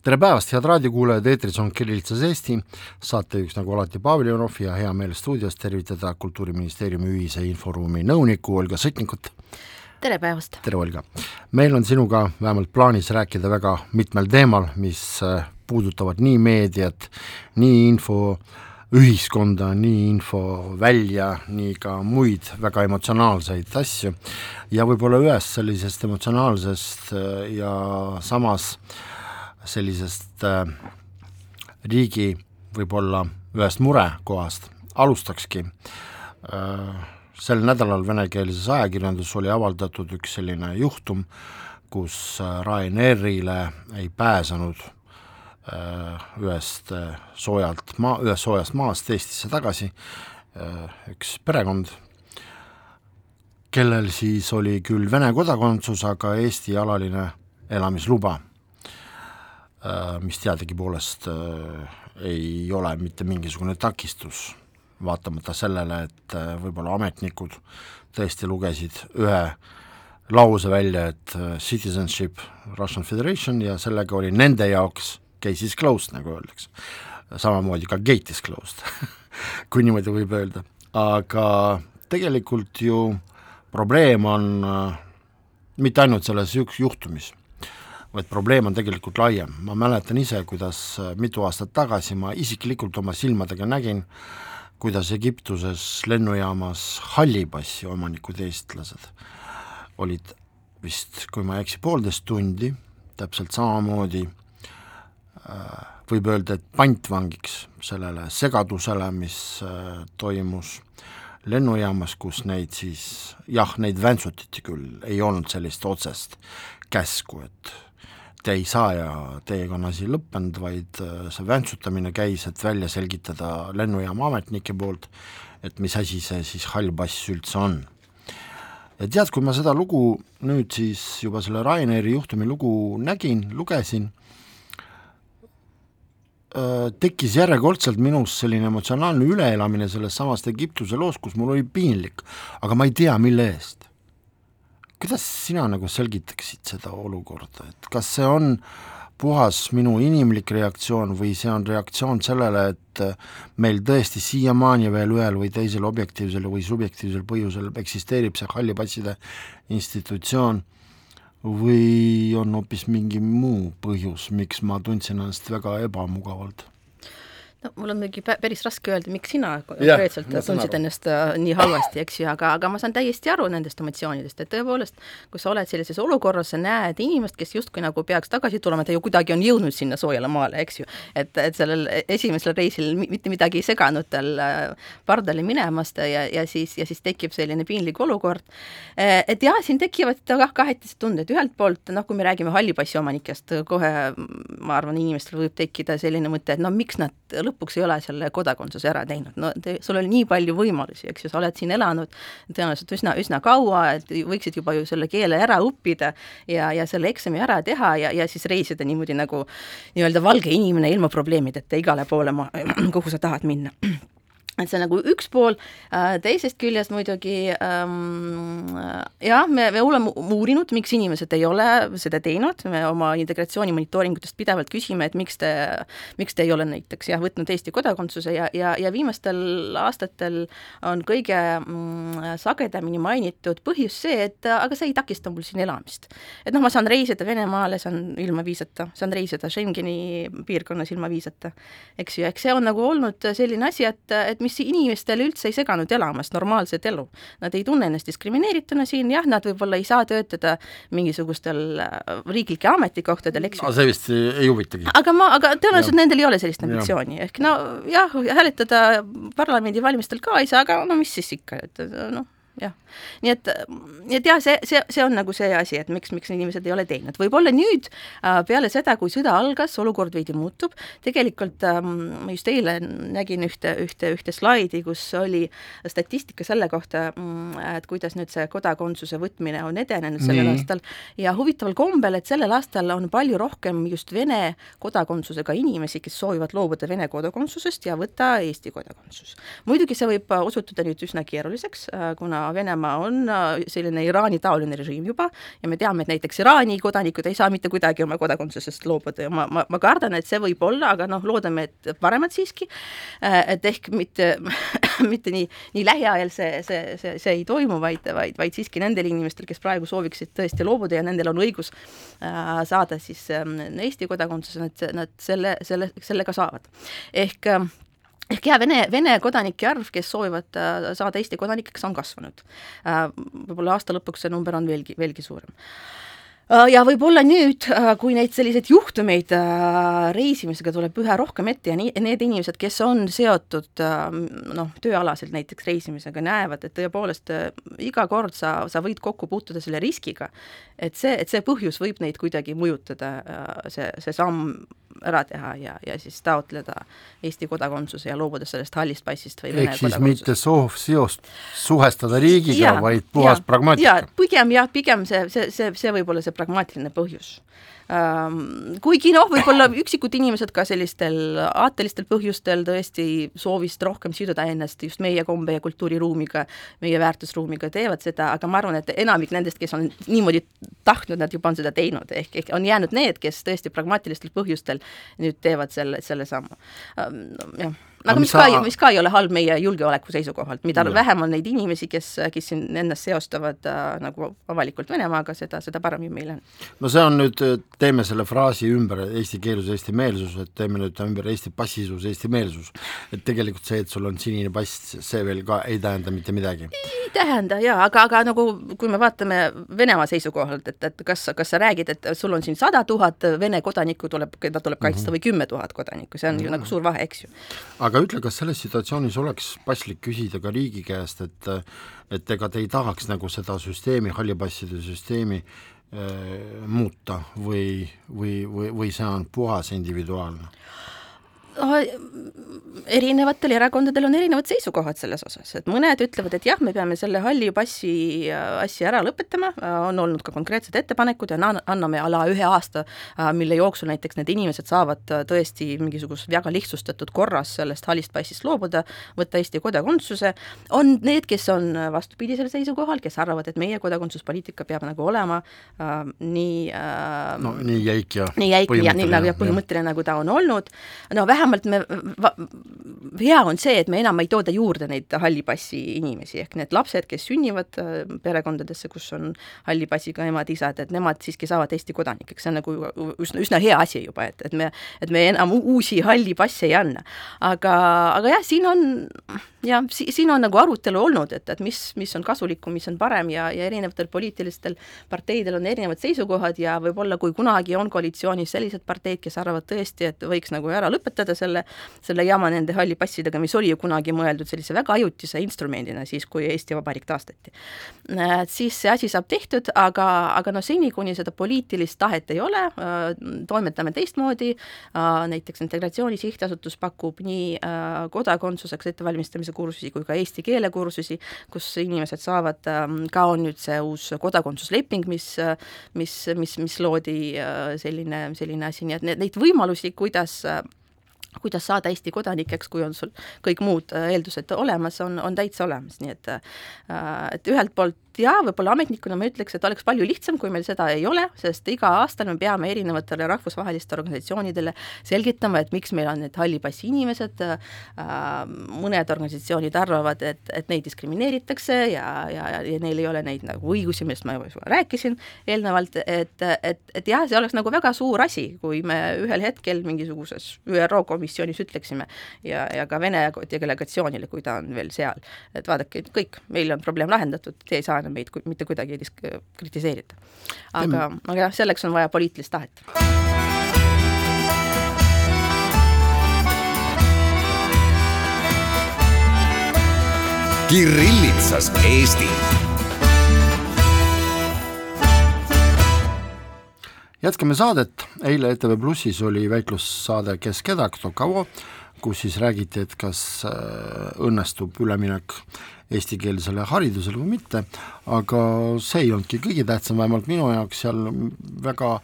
[0.00, 2.54] tere päevast, head raadiokuulajad, eetris on Kirillitsas Eesti,
[3.04, 8.78] saatejuhiks nagu alati Pavel Jonov ja hea meel stuudios tervitada Kultuuriministeeriumi ühise inforuumi nõunikku Olga
[8.80, 9.28] Sõtnikut.
[10.00, 10.56] tere päevast!
[10.64, 11.02] tere, Olga!
[11.52, 17.10] meil on sinuga vähemalt plaanis rääkida väga mitmel teemal, mis äh, puudutavad nii meediat,
[17.60, 18.38] nii info
[18.96, 20.42] ühiskonda, nii info
[20.80, 24.16] välja, nii ka muid väga emotsionaalseid asju
[24.72, 27.76] ja võib-olla ühest sellisest emotsionaalsest äh, ja
[28.24, 29.06] samas äh,
[29.64, 30.64] sellisest äh,
[31.84, 32.32] riigi
[32.76, 33.24] võib-olla
[33.56, 37.08] ühest murekohast alustakski äh,.
[37.40, 41.24] sel nädalal venekeelses ajakirjanduses oli avaldatud üks selline juhtum,
[41.90, 43.60] kus äh, Ryanairile
[43.96, 44.88] ei pääsenud
[46.40, 46.88] ühest
[47.38, 49.90] soojalt maa, ühest soojast maast Eestisse tagasi
[51.12, 51.92] üks perekond,
[53.70, 57.28] kellel siis oli küll Vene kodakondsus, aga Eesti alaline
[57.70, 58.38] elamisluba
[60.20, 64.50] mis teadagi poolest äh, ei ole mitte mingisugune takistus,
[65.04, 67.56] vaatamata sellele, et äh, võib-olla ametnikud
[68.16, 69.42] tõesti lugesid ühe
[70.30, 72.38] lause välja, et citizenship
[72.78, 76.68] Russian Federation ja sellega oli nende jaoks case is closed, nagu öeldakse.
[77.36, 78.84] samamoodi ka gate is closed
[79.70, 83.02] kui niimoodi võib öelda, aga tegelikult ju
[83.72, 84.98] probleem on äh,
[85.80, 87.32] mitte ainult selles üks juhtumis
[88.14, 92.98] vaid probleem on tegelikult laiem, ma mäletan ise, kuidas äh, mitu aastat tagasi ma isiklikult
[92.98, 94.02] oma silmadega nägin,
[94.80, 99.10] kuidas Egiptuses lennujaamas hallipassi omanikud, eestlased,
[99.98, 100.34] olid
[100.82, 102.72] vist, kui ma ei eksi, poolteist tundi
[103.20, 105.80] täpselt samamoodi äh,
[106.10, 110.80] võib öelda, et pantvangiks sellele segadusele, mis äh, toimus
[111.50, 116.36] lennujaamas, kus neid siis, jah, neid väntsutati küll, ei olnud sellist otsest
[116.90, 117.72] käsku, et
[118.42, 119.08] te ei saa ja
[119.46, 125.10] teiega on asi lõppenud, vaid äh, see väntsutamine käis, et välja selgitada lennujaama ametnike poolt,
[125.66, 127.82] et mis asi see siis hall pass üldse on.
[129.00, 134.08] ja tead, kui ma seda lugu nüüd siis juba selle Ryanairi juhtumi lugu nägin, lugesin,
[136.56, 142.24] äh, tekkis järjekordselt minus selline emotsionaalne üleelamine sellest samast Egiptuse loost, kus mul oli piinlik,
[142.64, 143.89] aga ma ei tea, mille eest
[145.00, 148.56] kuidas sina nagu selgitaksid seda olukorda, et kas see on
[149.20, 153.02] puhas minu inimlik reaktsioon või see on reaktsioon sellele, et
[153.60, 159.16] meil tõesti siiamaani veel ühel või teisel objektiivsel või subjektiivsel põhjusel eksisteerib see halli passide
[159.76, 160.62] institutsioon
[161.44, 166.66] või on hoopis mingi muu põhjus, miks ma tundsin ennast väga ebamugavalt
[167.64, 172.00] no mul on muidugi päris raske öelda, miks sina konkreetselt tundsid ennast äh, nii halvasti,
[172.00, 174.96] eks ju, aga, aga ma saan täiesti aru nendest emotsioonidest, et tõepoolest,
[175.32, 178.96] kui sa oled sellises olukorras, sa näed inimest, kes justkui nagu peaks tagasi tulema, ta
[178.96, 180.88] ju kuidagi on jõudnud sinna soojale maale, eks ju.
[181.14, 186.46] et, et sellel esimesel reisil mitte midagi ei seganud tal äh, pardale minemast ja, ja
[186.48, 188.46] siis, ja siis tekib selline piinlik olukord.
[188.96, 192.72] Äh, et jah, siin tekivad kah kahetised tunded, ühelt poolt noh, kui me räägime halli
[192.76, 197.12] passi omanikest, kohe ma arvan, inimestel võib tekkida selline mõte, et no miks nad
[197.50, 201.26] lõpuks ei ole selle kodakondsuse ära teinud, no te, sul oli nii palju võimalusi, eks
[201.26, 202.10] ju, sa oled siin elanud
[202.52, 206.12] tõenäoliselt üsna, üsna kaua, et võiksid juba ju selle keele ära õppida
[206.50, 209.44] ja, ja selle eksami ära teha ja, ja siis reisida niimoodi nagu
[209.96, 212.34] nii-öelda valge inimene ilma probleemideta igale poole,
[212.94, 213.74] kuhu sa tahad minna
[214.62, 215.56] et see on nagu üks pool,
[215.94, 218.76] äh, teisest küljest muidugi ähm,
[219.22, 221.66] jah, me, me oleme uurinud, miks inimesed ei ole
[222.00, 225.50] seda teinud, me oma integratsiooni monitooringutest pidevalt küsime, et miks te,
[226.20, 230.42] miks te ei ole näiteks jah, võtnud Eesti kodakondsuse ja, ja, ja viimastel aastatel
[230.86, 236.10] on kõige mm, sagedamini mainitud põhjus see, et aga see ei takista mul siin elamist.
[236.44, 241.52] et noh, ma saan reisida Venemaale, saan ilma viisata, saan reisida Schengeni piirkonnas ilma viisata,
[242.00, 245.48] eks ju, eks see on nagu olnud selline asi, et, et mis mis inimestele üldse
[245.50, 247.06] ei seganud elamast normaalset elu.
[247.44, 250.56] Nad ei tunne ennast diskrimineerituna siin, jah, nad võib-olla ei saa töötada
[250.96, 251.94] mingisugustel äh,
[252.28, 253.68] riiklike ametikohtadel, eks ju.
[253.68, 254.90] no see vist ei huvitagi.
[254.94, 257.54] aga ma, aga tõenäoliselt nendel ei ole sellist ambitsiooni, ehk no
[257.90, 258.82] jah, hääletada
[259.38, 262.28] parlamendivalimistel ka ei saa, aga no mis siis ikka, et noh
[262.60, 262.74] jah.
[263.22, 266.30] nii et, nii et jah, see, see, see on nagu see asi, et miks, miks
[266.34, 270.74] inimesed ei ole teinud, võib-olla nüüd äh, peale seda, kui sõda algas, olukord veidi muutub,
[271.04, 271.92] tegelikult ähm,
[272.26, 275.44] ma just eile nägin ühte, ühte, ühte slaidi, kus oli
[275.88, 280.58] statistika selle kohta, mm, et kuidas nüüd see kodakondsuse võtmine on edenenud sellel Nii.
[280.58, 280.82] aastal
[281.20, 286.54] ja huvitaval kombel, et sellel aastal on palju rohkem just Vene kodakondsusega inimesi, kes soovivad
[286.56, 289.36] loobuda Vene kodakondsusest ja võtta Eesti kodakondsus.
[289.70, 295.06] muidugi see võib osutuda nüüd üsna keeruliseks, äh, kuna Venemaa on äh, selline Iraani-taoline režiim
[295.10, 295.28] juba
[295.62, 299.32] ja me teame, et näiteks Iraani kodanikud ei saa mitte kuidagi oma kodakondsusest loobuda ja
[299.32, 302.68] ma, ma, ma kardan, et see võib olla, aga noh, loodame, et paremad siiski,
[303.24, 304.32] äh, et ehk mitte
[305.12, 309.08] mitte nii, nii lähiajal see, see, see, see ei toimu, vaid, vaid, vaid siiski nendel
[309.10, 313.44] inimestel, kes praegu sooviksid tõesti loobuda ja nendel on õigus äh, saada siis äh,
[313.90, 316.68] Eesti kodakondsuse, nad, nad selle, selle, sellega saavad.
[317.24, 317.70] ehk äh,
[318.30, 322.44] ehk jaa, Vene, Vene kodanike arv, kes soovivad äh, saada Eesti kodanikeks, on kasvanud
[322.86, 323.08] äh,.
[323.50, 327.66] Võib-olla aasta lõpuks see number on veelgi, veelgi suurem äh, ja võib-olla nüüd,
[328.02, 329.34] kui neid selliseid juhtumeid
[330.16, 333.84] reisimisega tuleb üha rohkem ette ja nii, need inimesed, kes on seotud
[334.58, 337.34] noh, tööalaselt näiteks reisimisega, näevad, et tõepoolest
[337.82, 340.30] iga kord sa, sa võid kokku puutuda selle riskiga,
[340.78, 343.14] et see, et see põhjus võib neid kuidagi mõjutada,
[343.70, 344.60] see, see samm
[345.06, 346.74] ära teha ja, ja siis taotleda
[347.22, 350.04] Eesti kodakondsuse ja loobuda sellest hallist passist või Vene kodakondsusest.
[350.04, 354.08] mitte soov seost suhestada riigiga, vaid puhas pragmaatika.
[354.16, 357.38] pigem jah, pigem see, see, see, see võib olla see pragmaatiline põhjus
[357.90, 363.06] kuigi noh, võib-olla üksikud inimesed ka sellistel aatelistel põhjustel tõesti
[363.38, 366.44] soovist rohkem siduda ennast just meie kombe- ja kultuuriruumiga,
[366.84, 370.44] meie väärtusruumiga, teevad seda, aga ma arvan, et enamik nendest, kes on niimoodi
[370.86, 374.82] tahtnud, nad juba on seda teinud, ehk, ehk on jäänud need, kes tõesti pragmaatilistel põhjustel
[375.18, 376.60] nüüd teevad selle, selle sammu.
[377.00, 377.24] Ähm,
[377.58, 378.44] jah aga mis sa...
[378.48, 380.92] ka, mis ka ei ole halb meie julgeoleku seisukohalt, mida ja.
[380.94, 385.82] vähem on neid inimesi, kes, kes siin ennast seostavad äh, nagu avalikult Venemaaga, seda, seda
[385.84, 386.40] parem ju meil on.
[386.80, 387.42] no see on nüüd,
[387.78, 392.30] teeme selle fraasi ümber, eesti keelsus, eesti meelsus, et teeme nüüd ümber eesti passisus, eesti
[392.32, 392.72] meelsus.
[393.12, 396.70] et tegelikult see, et sul on sinine pass, see veel ka ei tähenda mitte midagi.
[396.88, 398.46] ei tähenda jaa, aga, aga nagu
[398.78, 399.42] kui me vaatame
[399.76, 403.60] Venemaa seisukohalt, et, et kas, kas sa räägid, et sul on siin sada tuhat Vene
[403.62, 405.18] kodanikku tuleb, keda tuleb kaitsta mm -hmm.
[405.18, 406.44] või kümme tuhat kodanikku, see on mm -hmm.
[406.44, 407.28] ju nagu suur vahe, eks ju
[407.90, 411.50] aga ütle, kas selles situatsioonis oleks paslik küsida ka riigi käest, et
[412.10, 418.70] et ega te ei tahaks nagu seda süsteemi, hallipasside süsteemi äh, muuta või, või, või,
[418.74, 420.50] või see on puhas individuaalne?
[422.90, 427.20] Erinevatel erakondadel on erinevad seisukohad selles osas, et mõned ütlevad, et jah, me peame selle
[427.24, 427.92] halli passi
[428.30, 429.52] asja ära lõpetama,
[429.88, 432.84] on olnud ka konkreetsed ettepanekud ja anname ala ühe aasta,
[433.36, 438.84] mille jooksul näiteks need inimesed saavad tõesti mingisugust väga lihtsustatud korras sellest hallist passist loobuda,
[439.18, 440.34] võtta Eesti kodakondsuse,
[440.76, 446.04] on need, kes on vastupidisel seisukohal, kes arvavad, et meie kodakondsuspoliitika peab nagu olema äh,
[446.20, 450.30] nii äh, no nii jäik ja nii jäik ja nii nagu põhimõtteline, nagu ta on
[450.32, 450.70] olnud,
[451.16, 451.84] no vähemalt vähemalt me,
[453.20, 456.74] hea on see, et me enam ei tooda juurde neid halli passi inimesi, ehk need
[456.76, 459.30] lapsed, kes sünnivad äh, perekondadesse, kus on
[459.68, 462.76] halli passiga emad-isad, et nemad siiski saavad Eesti kodanikeks, see on nagu
[463.22, 464.70] üsna, üsna hea asi juba, et, et me,
[465.00, 467.04] et me enam uusi halli passe ei anna.
[467.40, 467.76] aga,
[468.18, 468.84] aga jah, siin on
[469.66, 472.96] jah, si-, siin on nagu arutelu olnud, et, et mis, mis on kasulikum, mis on
[473.00, 474.76] parem ja, ja erinevatel poliitilistel
[475.10, 480.08] parteidel on erinevad seisukohad ja võib-olla kui kunagi on koalitsioonis sellised parteid, kes arvavad tõesti,
[480.10, 481.64] et võiks nagu ära lõpetada selle,
[482.04, 486.26] selle jama nende halli passidega, mis oli ju kunagi mõeldud sellise väga ajutise instrumendina siis,
[486.26, 487.52] kui Eesti Vabariik taastati.
[488.48, 490.06] siis see asi saab tehtud, aga,
[490.38, 492.64] aga noh, seni, kuni seda poliitilist tahet ei ole,
[493.48, 494.54] toimetame teistmoodi,
[495.34, 497.58] näiteks Integratsiooni Sihtasutus pakub nii
[498.10, 501.18] kodakondsuseks ettevalmistamise kursusi kui ka eesti keele kursusi,
[501.52, 505.32] kus inimesed saavad, ähm, ka on nüüd see uus kodakondsusleping, mis,
[505.98, 510.40] mis, mis, mis loodi äh, selline, selline asi, nii et neid võimalusi, kuidas
[511.42, 513.12] kuidas saada Eesti kodanikeks, kui on sul
[513.46, 516.40] kõik muud äh, eeldused olemas, on, on täitsa olemas, nii et äh,
[517.32, 520.88] et ühelt poolt jaa, võib-olla ametnikuna ma ütleks, et oleks palju lihtsam, kui meil seda
[520.94, 524.74] ei ole, sest iga aastal me peame erinevatele rahvusvahelistele organisatsioonidele
[525.06, 527.72] selgitama, et miks meil on need halli passi inimesed äh,,
[528.80, 533.74] mõned organisatsioonid arvavad, et, et neid diskrimineeritakse ja, ja, ja neil ei ole neid nagu
[533.74, 535.16] õigusi, millest ma juba rääkisin
[535.50, 539.82] eelnevalt, et, et, et jah, see oleks nagu väga suur asi, kui me ühel hetkel
[539.86, 542.06] mingisuguses ÜRO komisjonis ütleksime
[542.46, 545.20] ja, ja ka Vene delegatsioonile, kui ta on veel seal,
[545.56, 548.98] et vaadake, kõik, meil on probleem lahendatud, te ei saa enam meid mitte kuidagi
[549.56, 550.14] kritiseerida.
[550.72, 552.84] aga, aga jah, selleks on vaja poliitilist tahet.
[560.70, 562.28] Kirillitsas Eesti.
[567.22, 571.44] jätkame saadet, eile ETV Plussis oli väitlussaade Kes keda, kto kaua,
[572.00, 573.52] kus siis räägiti, et kas äh,
[574.24, 575.36] õnnestub üleminek
[575.90, 577.64] eestikeelsele haridusele või mitte,
[578.06, 578.42] aga
[578.82, 581.02] see ei olnudki kõige tähtsam, vähemalt minu jaoks seal
[581.64, 581.96] väga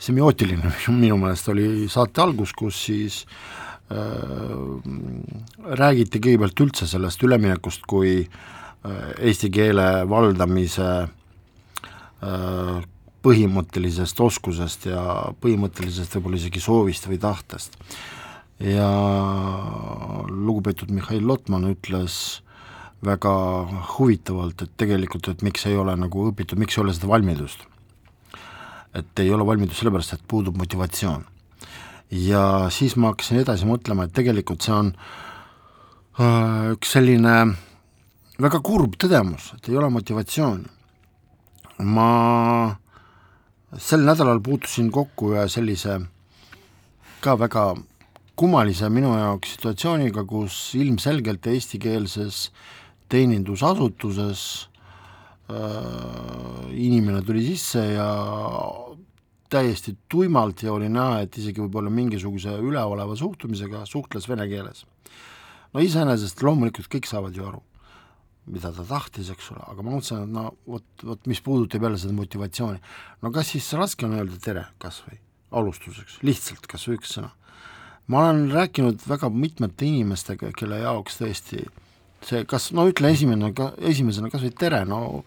[0.00, 0.72] semiootiline
[1.02, 3.20] minu meelest oli saate algus, kus siis
[3.90, 3.98] äh,
[5.82, 12.82] räägiti kõigepealt üldse sellest üleminekust kui äh, eesti keele valdamise äh,
[13.24, 15.02] põhimõttelisest oskusest ja
[15.40, 17.78] põhimõttelisest võib-olla isegi soovist või tahtest.
[18.60, 18.86] ja
[20.28, 22.43] lugupeetud Mihhail Lotman ütles
[23.04, 23.34] väga
[23.94, 27.66] huvitavalt, et tegelikult, et miks ei ole nagu õpitud, miks ei ole seda valmidust.
[28.94, 31.24] et ei ole valmidust sellepärast, et puudub motivatsioon.
[32.10, 34.94] ja siis ma hakkasin edasi mõtlema, et tegelikult see on
[36.20, 37.34] äh, üks selline
[38.40, 40.68] väga kurb tõdemus, et ei ole motivatsiooni.
[41.78, 42.76] ma
[43.78, 45.98] sel nädalal puutusin kokku ühe sellise
[47.20, 47.74] ka väga
[48.36, 52.48] kummalise minu jaoks situatsiooniga, kus ilmselgelt eestikeelses
[53.14, 54.42] teenindusasutuses
[55.50, 58.08] äh, inimene tuli sisse ja
[59.54, 64.82] täiesti tuimalt ja oli näha, et isegi võib-olla mingisuguse üleoleva suhtumisega suhtles vene keeles.
[65.74, 67.60] no iseenesest loomulikult kõik saavad ju aru,
[68.50, 72.00] mida ta tahtis, eks ole, aga ma mõtlesin, et no vot, vot mis puudutab jälle
[72.00, 72.82] seda motivatsiooni,
[73.22, 75.20] no kas siis raske on öelda tere kas või
[75.54, 77.30] alustuseks, lihtsalt kas või üks sõna.
[78.06, 81.62] ma olen rääkinud väga mitmete inimestega, kelle jaoks tõesti
[82.28, 83.52] see, kas no ütle esimene,
[83.90, 85.22] esimesena kas või tere, no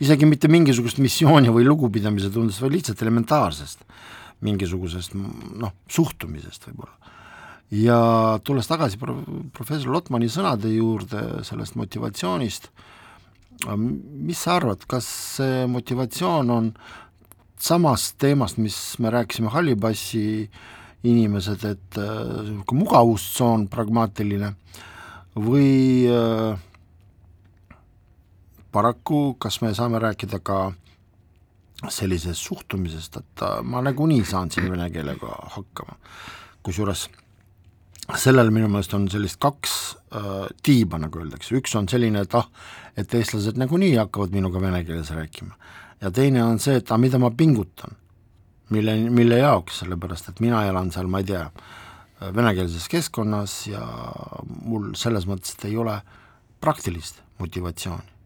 [0.00, 3.84] isegi mitte mingisugust missiooni või lugupidamise tundest, vaid lihtsalt elementaarsest
[4.46, 6.96] mingisugusest noh, suhtumisest võib-olla.
[7.70, 7.98] Ja
[8.42, 9.20] tulles tagasi pro-,
[9.54, 12.70] professor Lotmani sõnade juurde sellest motivatsioonist,
[13.68, 16.72] mis sa arvad, kas see motivatsioon on
[17.60, 20.48] samast teemast, mis me rääkisime hallipassi
[21.04, 24.54] inimesed, et niisugune äh, mugavustsoon, pragmaatiline,
[25.36, 26.58] või äh,
[28.72, 30.72] paraku, kas me saame rääkida ka
[31.88, 35.96] sellisest suhtumisest, et äh, ma nagunii saan siin vene keelega hakkama,
[36.62, 37.08] kusjuures
[38.18, 39.74] sellel minu meelest on sellist kaks
[40.16, 42.48] äh, tiiba, nagu öeldakse, üks on selline, et ah,
[42.98, 45.54] et eestlased nagunii hakkavad minuga vene keeles rääkima.
[46.00, 47.96] ja teine on see, et ah, mida ma pingutan,
[48.70, 51.44] mille, mille jaoks, sellepärast et mina elan seal, ma ei tea,
[52.20, 53.82] venekeelses keskkonnas ja
[54.62, 56.00] mul selles mõttes, et ei ole
[56.60, 58.16] praktilist motivatsiooni.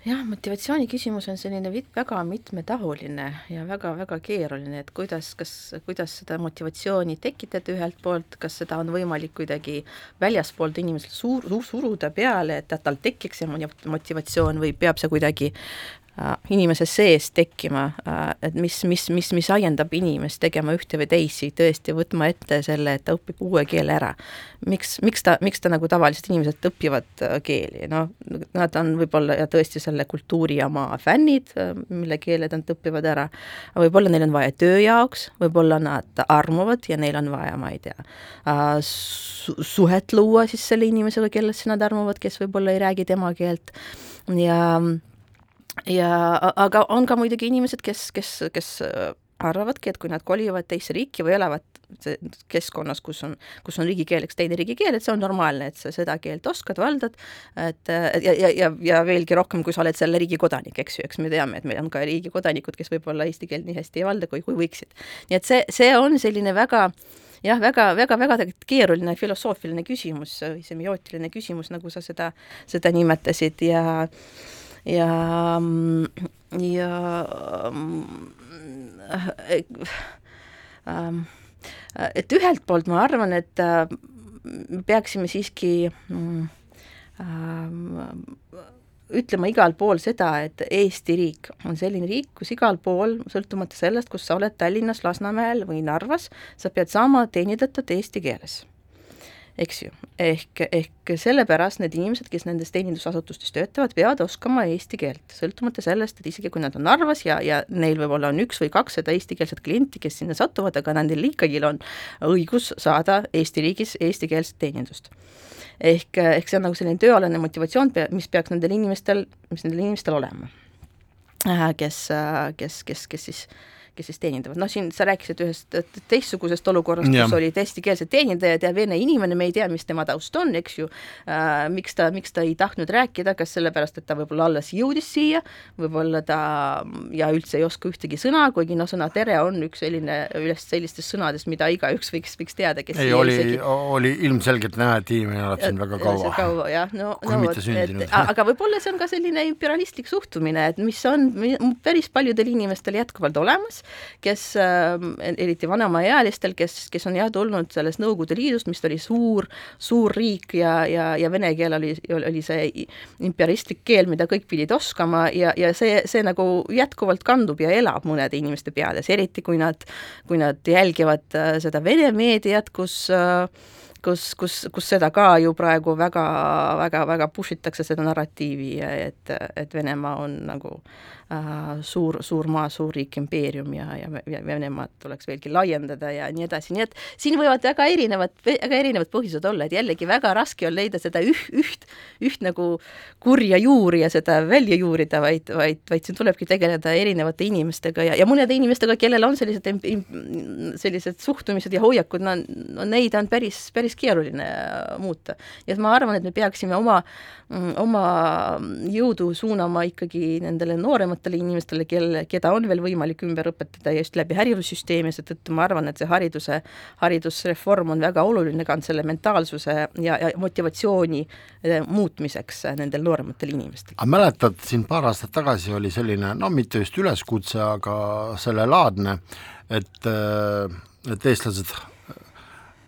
[0.00, 5.52] Jah, motivatsiooni küsimus on selline väga mitmetahuline ja väga-väga keeruline, et kuidas, kas,
[5.84, 9.82] kuidas seda motivatsiooni tekitada ühelt poolt, kas seda on võimalik kuidagi
[10.24, 13.50] väljaspoolt inimesele suur, suruda peale, et tal tekiks see
[13.92, 15.99] motivatsioon või peab see kuidagi Äh,
[16.50, 21.48] inimese sees tekkima, äh, et mis, mis, mis, mis ajendab inimest tegema ühte või teisi,
[21.56, 24.10] tõesti võtma ette selle, et ta õpib uue keele ära.
[24.68, 28.10] miks, miks ta, miks ta nagu tavaliselt inimesed õpivad äh, keeli, noh,
[28.56, 31.54] nad on võib-olla ja tõesti selle kultuuri ja maa fännid,
[31.88, 33.28] mille keeled nad õpivad ära,
[33.78, 37.80] võib-olla neil on vaja töö jaoks, võib-olla nad armuvad ja neil on vaja, ma ei
[37.80, 37.96] tea,
[38.84, 43.72] su suhet luua siis selle inimesega, kellesse nad armuvad, kes võib-olla ei räägi tema keelt
[44.36, 44.60] ja
[45.86, 46.12] ja
[46.56, 50.94] aga on ka muidugi inimesed, kes, kes, kes äh, arvavadki, et kui nad kolivad teise
[50.96, 51.64] riiki või elavad
[52.50, 53.32] keskkonnas, kus on,
[53.66, 57.16] kus on riigikeeleks teine riigikeel, et see on normaalne, et sa seda keelt oskad, valdad,
[57.58, 61.06] et ja, ja, ja, ja veelgi rohkem, kui sa oled selle riigi kodanik, eks ju,
[61.08, 64.04] eks me teame, et meil on ka riigi kodanikud, kes võib-olla eesti keelt nii hästi
[64.04, 64.94] ei valda, kui, kui võiksid.
[65.30, 66.86] nii et see, see on selline väga
[67.42, 72.30] jah, väga, väga, väga keeruline filosoofiline küsimus, semiootiline küsimus, nagu sa seda,
[72.70, 73.82] seda nimetasid ja
[74.84, 75.60] ja,
[76.60, 76.92] ja
[80.86, 81.24] ähm,
[82.14, 83.86] et ühelt poolt ma arvan, et äh,
[84.86, 86.48] peaksime siiski mm,
[87.20, 88.00] ähm,
[89.10, 94.10] ütlema igal pool seda, et Eesti riik on selline riik, kus igal pool, sõltumata sellest,
[94.12, 98.62] kus sa oled Tallinnas, Lasnamäel või Narvas, sa pead saama teenindatud eesti keeles
[99.60, 99.90] eks ju.
[100.20, 106.20] ehk, ehk sellepärast need inimesed, kes nendes teenindusasutustes töötavad, peavad oskama eesti keelt, sõltumata sellest,
[106.20, 109.60] et isegi kui nad on Narvas ja, ja neil võib-olla on üks või kakssada eestikeelset
[109.64, 111.80] klienti, kes sinna satuvad, aga nendel ikkagi on
[112.24, 115.10] õigus saada Eesti riigis eestikeelset teenindust
[115.80, 120.16] ehk, ehk see on nagu selline tööalane motivatsioon, mis peaks nendel inimestel, mis nendel inimestel
[120.18, 120.50] olema.
[121.48, 122.06] Äh, kes,
[122.60, 123.44] kes, kes, kes siis
[124.00, 125.78] kes siis teenindavad, noh siin sa rääkisid ühest
[126.10, 130.36] teistsugusest olukorrast, kus olid eestikeelsed teenindajad ja vene inimene, me ei tea, mis tema taust
[130.40, 130.88] on, eks ju.
[131.28, 135.08] Äh,, miks ta, miks ta ei tahtnud rääkida, kas sellepärast, et ta võib-olla alles jõudis
[135.14, 135.42] siia,
[135.80, 136.40] võib-olla ta
[137.16, 141.14] ja üldse ei oska ühtegi sõna, kuigi noh, sõna tere on üks selline ühest sellistest
[141.14, 145.64] sõnadest, mida igaüks võiks, võiks teada, kes ei, oli, oli ilmselgelt näha, et inimene elab
[145.64, 146.32] siin väga kaua.
[146.36, 150.80] kaua jah, no, no vot, et aga võib-olla see on ka selline imperialistlik suhtumine, et
[150.82, 151.28] mis on
[151.84, 153.82] päris paljudel inimestel jätkuvalt olemas,
[154.24, 154.94] kes äh,
[155.36, 160.54] eriti vanemaealistel, kes, kes on jah tulnud sellest Nõukogude Liidust, mis oli suur, suur riik
[160.58, 162.86] ja, ja, ja vene keel oli, oli see
[163.26, 168.06] imperialistlik keel, mida kõik pidid oskama ja, ja see, see nagu jätkuvalt kandub ja elab
[168.08, 169.84] mõnede inimeste peades, eriti kui nad,
[170.28, 173.46] kui nad jälgivad äh, seda Vene meediat, kus äh,
[174.04, 176.24] kus, kus, kus seda ka ju praegu väga,
[176.80, 180.76] väga, väga push itakse, seda narratiivi, et, et Venemaa on nagu
[181.30, 186.28] äh, suur, suur maa, suur riik, impeerium ja, ja, ja Venemaad tuleks veelgi laiendada ja
[186.34, 190.32] nii edasi, nii et siin võivad väga erinevad, väga erinevad põhjused olla, et jällegi väga
[190.36, 191.86] raske on leida seda üht, üht,
[192.26, 192.72] üht nagu
[193.22, 198.18] kurja juuri ja seda välja juurida, vaid, vaid, vaid siin tulebki tegeleda erinevate inimestega ja,
[198.18, 199.70] ja mõnede inimestega, kellel on sellised,
[200.82, 202.34] sellised suhtumised ja hoiakud, no,
[202.74, 204.46] no neid on päris, päris keeruline
[204.98, 205.36] muuta.
[205.66, 207.00] ja ma arvan, et me peaksime oma,
[207.80, 208.04] oma
[208.90, 214.38] jõudu suunama ikkagi nendele noorematele inimestele, kel, keda on veel võimalik ümber õpetada just läbi
[214.38, 216.60] haridussüsteemi, seetõttu ma arvan, et see hariduse,
[217.02, 223.96] haridusreform on väga oluline ka selle mentaalsuse ja, ja motivatsiooni eh, muutmiseks nendel noorematel inimestel.
[223.96, 227.94] aga mäletad, siin paar aastat tagasi oli selline, no mitte just üleskutse, aga
[228.40, 229.16] sellelaadne,
[229.70, 230.10] et,
[231.10, 231.72] et eestlased,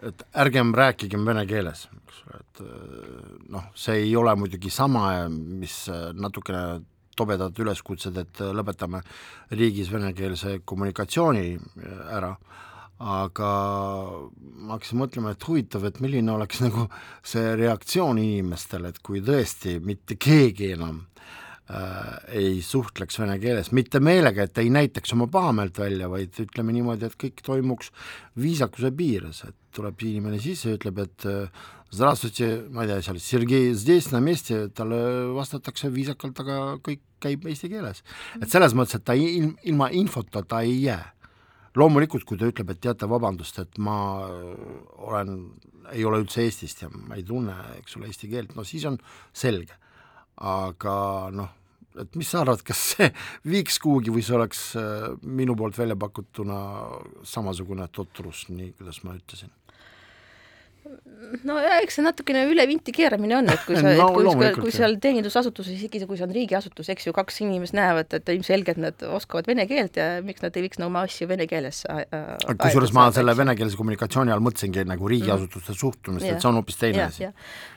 [0.02, 5.28] et ärgem rääkigem vene keeles, eks ole, et eh, noh, see ei ole muidugi sama,
[5.30, 6.80] mis natukene
[7.16, 9.02] tobedad üleskutsed, et lõpetame
[9.52, 12.32] riigis venekeelse kommunikatsiooni äh, ära,
[13.02, 13.52] aga
[14.30, 16.86] ma hakkasin mõtlema, et huvitav, et milline oleks nagu
[17.26, 21.12] see reaktsioon inimestel, et kui tõesti mitte keegi enam äh,
[22.31, 27.09] ei suhtleks vene keeles, mitte meelega, et ei näitaks oma pahameelt välja, vaid ütleme niimoodi,
[27.09, 27.91] et kõik toimuks
[28.39, 33.73] viisakuse piires, et tuleb inimene sisse, ütleb, et äh, Здравствуйте, ma ei tea, seal Sergei
[33.73, 38.03] здесь на месте, talle vastatakse viisakalt, aga kõik käib eesti keeles.
[38.41, 41.13] et selles mõttes, et ta ilm, ilma infota ta ei jää.
[41.77, 44.27] loomulikult, kui ta ütleb, et teate, vabandust, et ma
[44.97, 45.53] olen,
[45.93, 48.97] ei ole üldse Eestist ja ma ei tunne, eks ole, eesti keelt, no siis on
[49.31, 49.77] selge.
[50.42, 50.94] aga
[51.34, 51.50] noh,
[52.02, 53.08] et mis sa arvad, kas see
[53.52, 56.60] viiks kuhugi või see oleks äh, minu poolt välja pakutuna
[57.28, 59.52] samasugune totrus, nii kuidas ma ütlesin?
[61.46, 64.66] No ja eks see natukene üle vinti keeramine on, et kui sa no,, et kui,
[64.66, 68.80] kui seal teenindusasutuses, isegi kui see on riigiasutus, eks ju, kaks inimest näevad, et ilmselgelt
[68.82, 72.02] nad oskavad vene keelt ja miks nad ei võiks no oma asju vene keeles äh,
[72.50, 75.80] kusjuures ma selle venekeelse kommunikatsiooni all mõtlesingi nagu riigiasutuste mm.
[75.84, 77.30] suhtumist, et see on hoopis teine asi.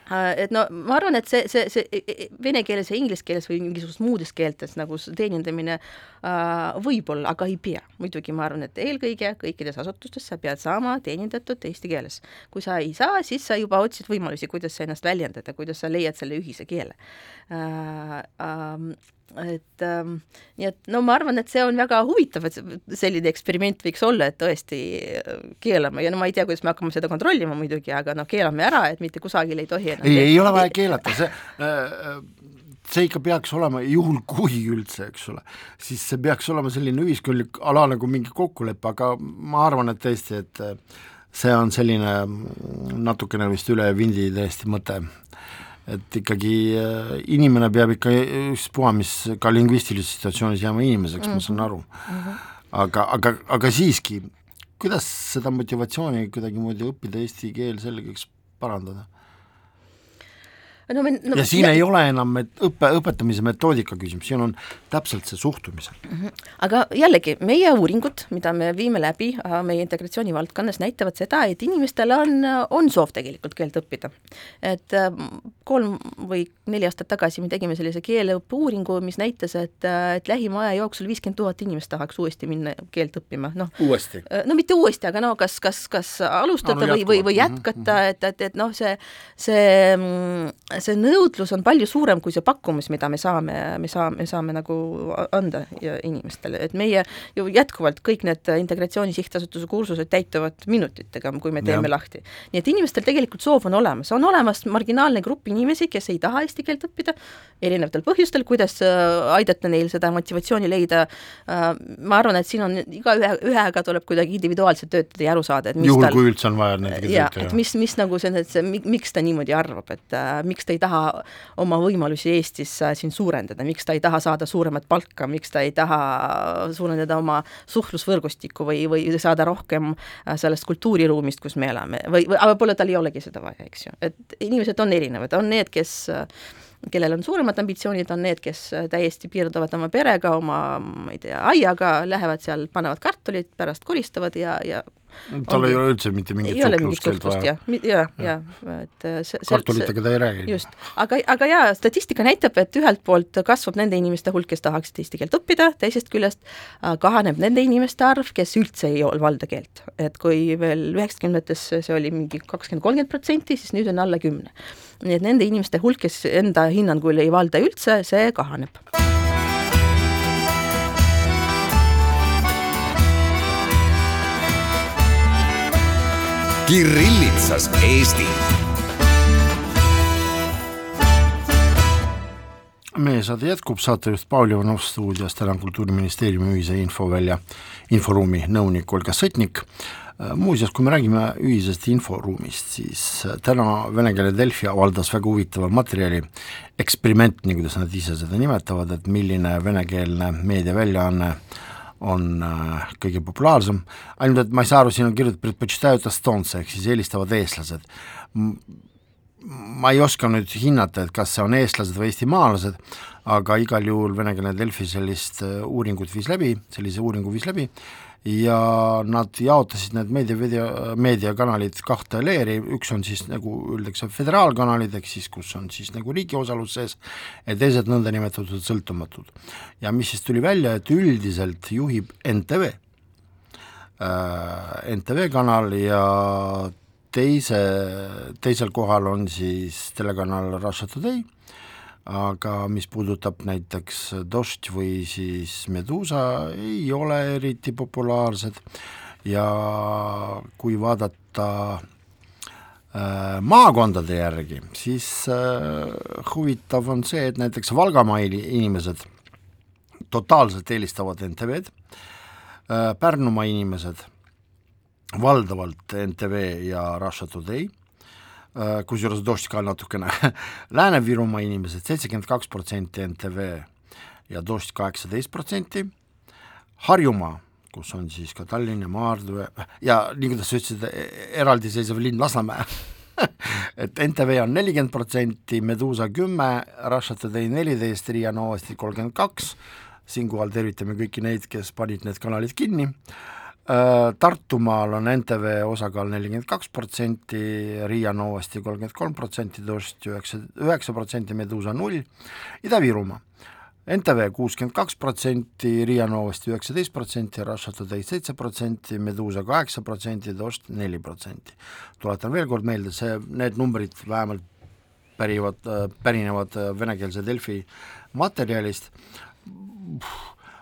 [0.06, 3.26] Äh, et no ma arvan, et see, see, see e, e, vene keeles ja inglise
[3.26, 7.82] keeles või mingisugustes muudes keeltes nagu teenindamine äh, võib-olla, aga ei pea.
[7.98, 12.20] muidugi ma arvan, et eelkõige kõikides asutustes sa pead saama teenindatud eesti keeles.
[12.50, 15.92] kui sa ei saa, siis sa juba otsid võimalusi, kuidas sa ennast väljendada, kuidas sa
[15.92, 16.96] leiad selle ühise keele
[17.50, 18.22] äh,.
[18.42, 20.20] Äh, et ähm,
[20.56, 22.58] nii et no ma arvan, et see on väga huvitav, et
[22.96, 24.78] selline eksperiment võiks olla, et tõesti
[25.18, 28.28] äh, keelame ja no ma ei tea, kuidas me hakkame seda kontrollima muidugi, aga noh,
[28.30, 32.22] keelame ära, et mitte kusagil ei tohi enam ei, ei ole vaja keelata, see äh,
[32.92, 35.42] see ikka peaks olema, juhul kui üldse, eks ole,
[35.82, 40.42] siis see peaks olema selline ühiskondlik ala nagu mingi kokkulepe, aga ma arvan, et tõesti,
[40.44, 41.02] et äh,
[41.36, 42.12] see on selline
[42.96, 45.00] natukene vist üle vindi tõesti mõte
[45.86, 48.12] et ikkagi äh, inimene peab ikka
[48.52, 51.42] ükspuha, mis ka lingvistilises situatsioonis jääma inimeseks mm, -hmm.
[51.42, 52.22] ma saan aru mm.
[52.22, 52.38] -hmm.
[52.84, 54.22] aga, aga, aga siiski,
[54.78, 58.26] kuidas seda motivatsiooni kuidagimoodi õppida eesti keel selgeks
[58.58, 59.06] parandada?
[60.94, 61.72] No me no, ja siin ja...
[61.74, 64.52] ei ole enam õppe, õpetamise metoodika küsimus, siin on
[64.92, 66.18] täpselt see suhtumise mm.
[66.20, 66.44] -hmm.
[66.66, 71.62] aga jällegi, meie uuringud, mida me viime läbi äh, meie integratsiooni valdkonnas, näitavad seda, et
[71.66, 72.38] inimestel on,
[72.70, 74.10] on soov tegelikult keelt õppida.
[74.62, 75.10] et äh,
[75.64, 80.28] kolm või neli aastat tagasi me tegime sellise keeleõppe uuringu, mis näitas, et, äh, et
[80.28, 83.74] lähima aja jooksul viiskümmend tuhat inimest tahaks uuesti minna keelt õppima, noh.
[83.80, 84.22] uuesti?
[84.46, 87.92] no mitte uuesti, aga no kas, kas, kas alustada no, no, või, või, või jätkata
[87.92, 88.14] mm, -hmm.
[88.14, 88.94] et, et, et noh, see,
[89.36, 94.20] see mm, see nõudlus on palju suurem kui see pakkumus, mida me saame, me saame,
[94.20, 94.76] me saame nagu
[95.36, 97.04] anda inimestele, et meie
[97.36, 101.94] ju jätkuvalt kõik need Integratsiooni Sihtasutuse kursused täituvad minutitega, kui me teeme ja.
[101.96, 102.22] lahti.
[102.52, 106.42] nii et inimestel tegelikult soov on olemas, on olemas marginaalne grupp inimesi, kes ei taha
[106.46, 107.14] eesti keelt õppida,
[107.62, 111.06] erinevatel põhjustel, kuidas äh, aidata neil seda motivatsiooni leida,
[111.50, 111.66] äh,
[111.98, 115.80] ma arvan, et siin on igaühe, ühega tuleb kuidagi individuaalselt töötada ja aru saada, et
[115.80, 117.48] mis juhul tal, kui üldse on vaja nendega töötada.
[117.48, 120.78] et mis, mis nagu see, see, miks ta niimoodi arvab, et äh, miks ta ei
[120.78, 121.22] taha
[121.62, 125.62] oma võimalusi Eestis äh, siin suurendada, miks ta ei taha saada suuremat palka, miks ta
[125.62, 132.00] ei taha suurendada oma suhtlusvõrgustikku või, või saada rohkem äh, sellest kultuuriruumist, kus me elame?
[132.06, 135.32] Või, või aga võib-olla tal ei olegi seda vaja, eks ju, et inimesed on erinevad,
[135.38, 136.08] on need, kes
[136.92, 141.40] kellel on suuremad ambitsioonid, on need, kes täiesti piirduvad oma perega, oma, ma ei tea,
[141.52, 144.82] aiaga, lähevad seal, panevad kartulit, pärast koristavad ja, ja
[145.50, 147.56] tal ei ole üldse mitte mingit suhtlust vaja.
[147.66, 148.36] ja, ja, ja,
[148.84, 150.46] et äh, see kartulitega ta ei räägi.
[150.52, 155.02] just, aga, aga jaa, statistika näitab, et ühelt poolt kasvab nende inimeste hulk, kes tahaksid
[155.02, 159.84] eesti keelt õppida, teisest küljest äh, kahaneb nende inimeste arv, kes üldse ei valda keelt.
[159.98, 164.52] et kui veel üheksakümnendates see oli mingi kakskümmend, kolmkümmend protsenti, siis nüüd on alla kümne.
[165.04, 169.15] nii et nende inimeste hulk, kes enda hinnangul ei valda üldse, see kahaneb
[176.66, 178.24] Kirillitsas Eesti.
[182.98, 187.36] meie saade jätkub, saatejuht Paul Ivanov stuudios, tänan Kultuuriministeeriumi ühise infovälja
[187.94, 189.62] inforuumi nõunik Olga Sõtnik.
[190.34, 196.22] muuseas, kui me räägime ühisest inforuumist, siis täna vene keele Delfi avaldas väga huvitava materjali,
[196.78, 201.30] eksperiment, nii kuidas nad ise seda nimetavad, et milline venekeelne meediaväljaanne
[202.01, 203.83] on äh, kõige populaarsem,
[204.17, 207.85] ainult et ma ei saa aru, siin on kirjutatud предпочитают эстонцы ehk siis eelistavad eestlased.
[209.44, 212.78] ma ei oska nüüd hinnata, et kas see on eestlased või eestimaalased,
[213.36, 217.68] aga igal juhul venekeelne Delfi sellist äh, uuringut viis läbi, sellise uuringu viis läbi
[218.26, 218.58] ja
[219.06, 220.64] nad jaotasid need meedia,
[220.98, 226.12] meediakanalid kahte leeri, üks on siis nagu öeldakse föderaalkanalid, ehk siis kus on siis nagu
[226.14, 226.96] riigi osalus sees,
[227.46, 229.26] ja teised nõndanimetatud sõltumatud.
[229.80, 232.76] ja mis siis tuli välja, et üldiselt juhib NTV äh,,
[234.96, 236.02] NTV kanal ja
[237.16, 237.62] teise,
[238.44, 241.22] teisel kohal on siis telekanal Russia Today
[242.06, 243.98] aga mis puudutab näiteks
[244.30, 248.60] Dost või siis Medusa, ei ole eriti populaarsed.
[249.26, 249.42] Ja
[250.54, 255.90] kui vaadata äh, maakondade järgi, siis äh,
[256.30, 259.02] huvitav on see, et näiteks Valgamaa inimesed
[260.14, 264.06] totaalselt eelistavad NTV-d äh,, Pärnumaa inimesed
[265.14, 267.68] valdavalt NTV ja Russia Today.
[268.56, 270.10] Äh, kusjuures Dožd ka natukene.
[270.76, 273.46] Lääne-Virumaa inimesed seitsekümmend kaks protsenti NTV
[274.32, 275.86] ja Dožd kaheksateist protsenti,
[276.88, 277.38] Harjumaa,
[277.72, 279.38] kus on siis ka Tallinn ja Maardu
[279.84, 282.66] ja nii, kuidas sa ütlesid, e-, eraldiseisev linn Lasnamäe.
[283.82, 286.50] Et NTV on nelikümmend protsenti, Medusa kümme,
[286.92, 289.54] Russia Today neliteist, Riia Novosti kolmkümmend kaks,
[290.08, 292.90] siinkohal tervitame kõiki neid, kes panid need kanalid kinni
[293.66, 297.40] Tartumaal on NTV osakaal nelikümmend kaks protsenti,
[297.90, 301.98] Riia Novosti kolmkümmend kolm protsenti, Dost üheksa, üheksa protsenti, Medusa null,
[302.62, 303.18] Ida-Virumaa
[303.86, 310.34] NTV kuuskümmend kaks protsenti, Riia Novosti üheksateist protsenti, Russia Today seitse protsenti, Medusa kaheksa protsenti,
[310.38, 311.54] Dost neli protsenti.
[311.98, 314.42] tuletan veel kord meelde, see, need numbrid vähemalt
[315.16, 315.58] pärivad,
[316.02, 317.60] pärinevad venekeelse Delfi
[318.12, 318.90] materjalist,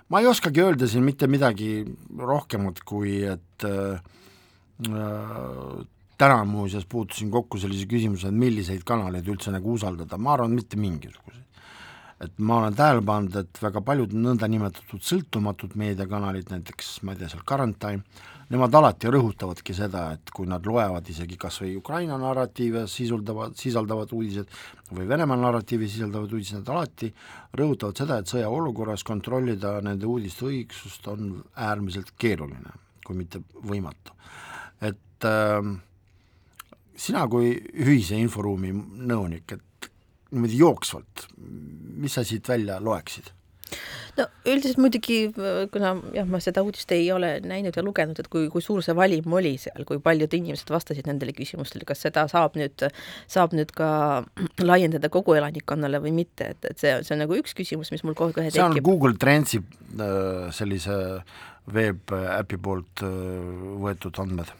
[0.08, 1.84] ma ei oskagi öelda siin mitte midagi
[2.18, 4.02] rohkemat, kui et äh,
[4.88, 5.86] äh,
[6.18, 10.78] täna muuseas puutusin kokku sellise küsimuse, et milliseid kanaleid üldse nagu usaldada, ma arvan, mitte
[10.80, 11.42] mingisuguseid.
[12.24, 17.28] et ma olen tähele pannud, et väga paljud nõndanimetatud sõltumatud meediakanalid, näiteks ma ei tea,
[17.32, 18.04] seal Quarantine,
[18.52, 24.12] nemad alati rõhutavadki seda, et kui nad loevad isegi kas või Ukraina narratiive sisaldavad, sisaldavad
[24.12, 24.50] uudised
[24.94, 27.10] või Venemaa narratiivi sisaldavad uudised, nad alati
[27.56, 34.12] rõhutavad seda, et sõjaolukorras kontrollida nende uudiste õigsust on äärmiselt keeruline, kui mitte võimatu.
[34.80, 35.62] et äh,
[36.96, 39.88] sina kui ühise inforuumi nõunik, et
[40.34, 43.30] niimoodi jooksvalt, mis sa siit välja loeksid?
[44.18, 45.18] No üldiselt muidugi,
[45.74, 48.94] kuna jah, ma seda uudist ei ole näinud ja lugenud, et kui, kui suur see
[48.96, 52.86] valim oli seal, kui paljud inimesed vastasid nendele küsimustele, kas seda saab nüüd,
[53.30, 53.88] saab nüüd ka
[54.70, 58.18] laiendada kogu elanikkonnale või mitte, et, et see, see on nagu üks küsimus, mis mul
[58.18, 58.60] kohe kohe tekib.
[58.60, 61.00] see on Google Trendsi äh, sellise
[61.74, 63.00] veebiäpi poolt
[63.80, 64.50] võetud andmed.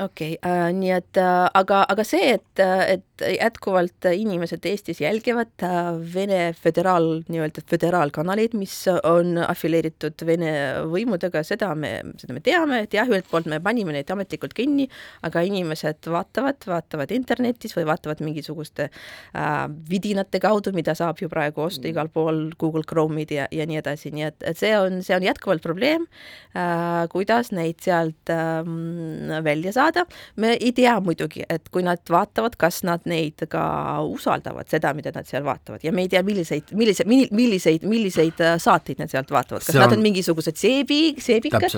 [0.00, 0.52] Okei okay.
[0.52, 5.64] uh,, nii et uh, aga, aga see, et, et jätkuvalt inimesed Eestis jälgivad
[6.14, 10.52] Vene föderaal, nii-öelda föderaalkanaleid, mis on afilieeritud Vene
[10.90, 14.88] võimudega, seda me, seda me teame, et jah, ühelt poolt me panime neid ametlikult kinni,
[15.26, 21.66] aga inimesed vaatavad, vaatavad internetis või vaatavad mingisuguste uh, vidinate kaudu, mida saab ju praegu
[21.66, 21.92] osta mm.
[21.92, 25.26] igal pool, Google Chrome'id ja, ja nii edasi, nii et, et see on, see on
[25.26, 28.64] jätkuvalt probleem uh,, kuidas neid sealt uh,
[29.44, 30.04] välja saada.
[30.36, 33.62] me ei tea muidugi, et kui nad vaatavad, kas nad neid ka
[34.06, 35.84] usaldavad, seda, mida nad seal vaatavad.
[35.84, 39.82] Ja me ei tea, milliseid, millise, milliseid, milliseid äh, saateid nad sealt vaatavad, kas on...
[39.84, 41.68] nad on mingisugused seebi, seebikad,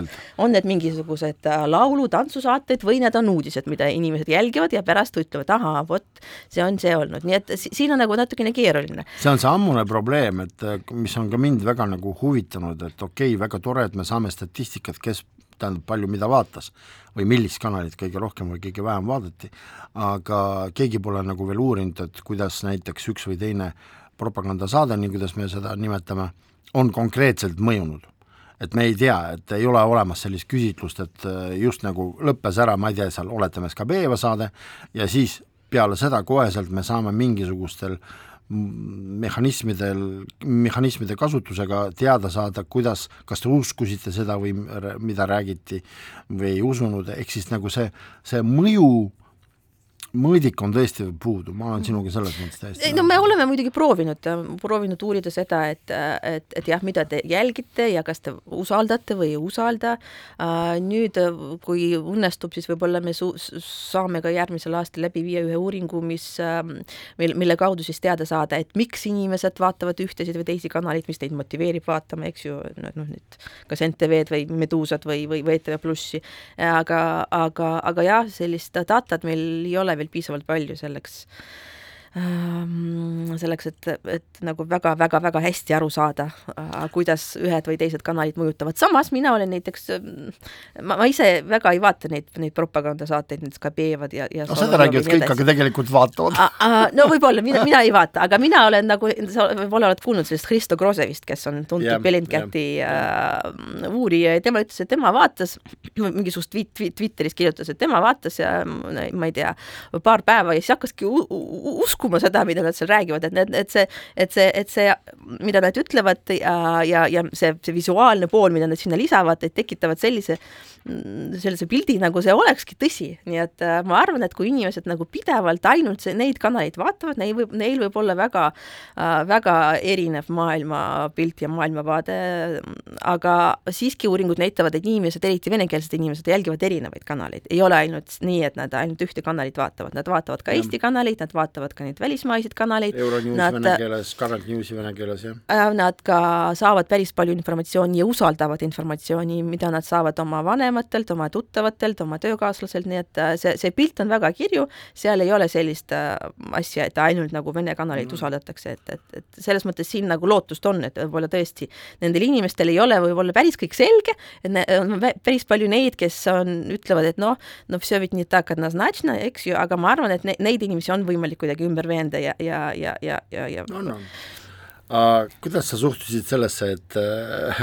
[0.43, 5.19] on need mingisugused äh, laulu, tantsusaated või need on uudised, mida inimesed jälgivad ja pärast
[5.21, 6.23] ütlevad, ahaa, vot
[6.53, 9.05] see on see olnud, nii et siin on nagu natukene keeruline.
[9.21, 13.07] see on see ammune probleem, et äh, mis on ka mind väga nagu huvitanud, et
[13.09, 15.25] okei okay,, väga tore, et me saame statistikat, kes
[15.63, 16.71] tähendab, palju mida vaatas
[17.17, 19.51] või millist kanalit kõige rohkem või kõige vähem vaadati,
[19.95, 20.39] aga
[20.75, 23.73] keegi pole nagu veel uurinud, et kuidas näiteks üks või teine
[24.21, 26.31] propagandasaade, nii kuidas me seda nimetame,
[26.75, 28.09] on konkreetselt mõjunud.
[28.63, 32.61] et me ei tea, et ei ole olemas sellist küsitlust, et äh, just nagu lõppes
[32.63, 34.53] ära, ma ei tea, seal oletame SKB-va saade
[34.95, 40.03] ja siis peale seda koheselt me saame mingisugustel äh, mehhanismidel,
[40.45, 44.53] mehhanismide kasutusega teada saada, kuidas, kas te uskusite seda või
[45.01, 45.81] mida räägiti
[46.31, 47.89] või ei usunud, ehk siis nagu see,
[48.27, 49.11] see mõju
[50.13, 54.29] mõõdik on tõesti puudu, ma olen sinuga selles mõttes täiesti no me oleme muidugi proovinud,
[54.61, 55.93] proovinud uurida seda, et,
[56.29, 59.95] et, et jah, mida te jälgite ja kas te usaldate või ei usalda.
[60.85, 61.17] nüüd,
[61.65, 66.27] kui õnnestub, siis võib-olla me su-, saame ka järgmisel aastal läbi viia ühe uuringu, mis,
[67.19, 71.21] mil, mille kaudu siis teada saada, et miks inimesed vaatavad ühtesid või teisi kanaleid, mis
[71.23, 75.81] neid motiveerib vaatama, eks ju, noh, nüüd kas NTV-d või Medusat või, või, või ETV
[75.81, 76.21] Plussi.
[76.61, 81.23] aga, aga, aga jah, sellist datat meil ei ole veel piisavalt palju selleks
[82.13, 88.77] selleks, et, et nagu väga-väga-väga hästi aru saada, äh, kuidas ühed või teised kanalid mõjutavad.
[88.77, 89.89] samas mina olen näiteks,
[90.83, 94.81] ma, ma ise väga ei vaata neid, neid propagandasaateid, need Skabejevad ja, ja no seda
[94.83, 96.37] räägivad kõik, aga tegelikult vaatavad.
[96.93, 100.51] no võib-olla, mina, mina ei vaata, aga mina olen nagu, sa võib-olla oled kuulnud sellest
[100.51, 103.41] Hristo Grozevist, kes on tuntud yeah, Bellingcati yeah.
[103.41, 105.57] äh, uurija ja tema ütles, et tema vaatas,
[105.97, 109.57] mingisugust tweet, tweet, Twitteris kirjutas, et tema vaatas ja ma ei tea,
[110.05, 113.71] paar päeva ja siis hakkaski uskuma uskuma seda, mida nad seal räägivad, et need, et
[113.71, 113.87] see,
[114.17, 114.91] et see, et see,
[115.41, 119.55] mida nad ütlevad ja, ja, ja see, see visuaalne pool, mida nad sinna lisavad, et
[119.55, 120.39] tekitavad sellise
[120.83, 125.07] sellise pildi, nagu see olekski tõsi, nii et äh, ma arvan, et kui inimesed nagu
[125.07, 130.31] pidevalt ainult see, neid kanaleid vaatavad, neil võib, neil võib olla väga äh,, väga erinev
[130.35, 132.17] maailmapilt ja maailmavaade,
[133.13, 133.35] aga
[133.71, 138.43] siiski uuringud näitavad, et inimesed, eriti venekeelsed inimesed, jälgivad erinevaid kanaleid, ei ole ainult nii,
[138.51, 140.63] et nad ainult ühte kanalit vaatavad, nad vaatavad ka ja.
[140.63, 142.99] Eesti kanaleid, nad vaatavad ka neid välismaiseid kanaleid.
[142.99, 145.71] Euronews nad, vene keeles, Current Newsi vene keeles, jah äh,.
[145.79, 146.19] Nad ka
[146.59, 152.02] saavad päris palju informatsiooni ja usaldavad informatsiooni, mida nad saavad oma vanematelt vanematelt, oma tuttavatelt,
[152.06, 154.66] oma töökaaslaselt, nii et äh, see, see pilt on väga kirju,
[154.98, 156.16] seal ei ole sellist äh,
[156.58, 158.20] asja, et ainult nagu Vene kanaleid mm.
[158.20, 161.70] usaldatakse, et, et, et selles mõttes siin nagu lootust on, et võib-olla tõesti
[162.04, 166.58] nendel inimestel ei ole võib-olla päris kõik selge, et on päris palju neid, kes on,
[166.76, 167.38] ütlevad, et noh,
[167.68, 170.92] no все ведь не так однозначно, eks ju, aga ma arvan, et ne, neid inimesi
[170.94, 173.98] on võimalik kuidagi ümber veenda ja, ja, ja, ja, ja, ja no, no
[175.41, 177.61] kuidas sa suhtusid sellesse, et, äh,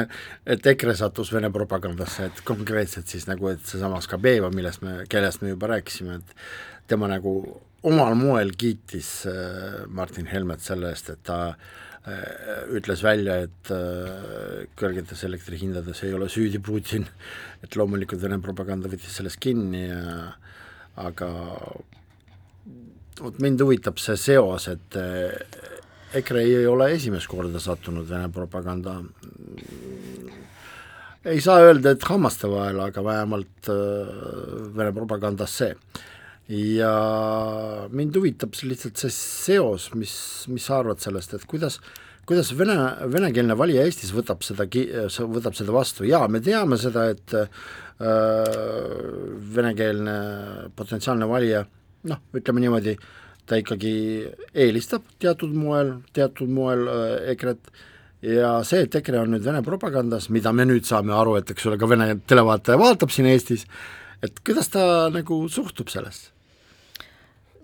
[0.50, 5.44] et EKRE sattus Vene propagandasse, et konkreetselt siis nagu, et seesama Skabeva, millest me, kellest
[5.44, 7.36] me juba rääkisime, et tema nagu
[7.86, 13.74] omal moel kiitis äh, Martin Helmet selle eest, et ta äh, ütles välja, et
[14.80, 17.06] kõrgetes elektrihindades ei ole süüdi Putin,
[17.62, 20.32] et loomulikult Vene propaganda võttis sellest kinni ja
[21.00, 21.30] aga
[23.20, 24.98] vot mind huvitab see seos, et
[26.10, 28.96] EKRE ei ole esimest korda sattunud Vene propaganda
[31.30, 34.12] ei saa öelda, et hammaste vahele, aga vähemalt äh,
[34.76, 35.76] Vene propagandasse.
[36.50, 36.92] ja
[37.94, 40.14] mind huvitab lihtsalt see seos, mis,
[40.50, 41.78] mis sa arvad sellest, et kuidas
[42.26, 42.74] kuidas vene,
[43.10, 44.66] venekeelne valija Eestis võtab seda,
[45.30, 47.62] võtab seda vastu, jaa, me teame seda, et äh,
[49.60, 50.18] venekeelne
[50.78, 51.64] potentsiaalne valija
[52.10, 53.94] noh, ütleme niimoodi äh,, ta ikkagi
[54.54, 57.72] eelistab teatud moel, teatud moel äh, EKRE-t
[58.30, 61.70] ja see, et EKRE on nüüd Vene propagandas, mida me nüüd saame aru, et eks
[61.70, 63.66] ole, ka Vene televaataja vaatab siin Eestis,
[64.26, 64.84] et kuidas ta
[65.14, 66.34] nagu suhtub sellesse?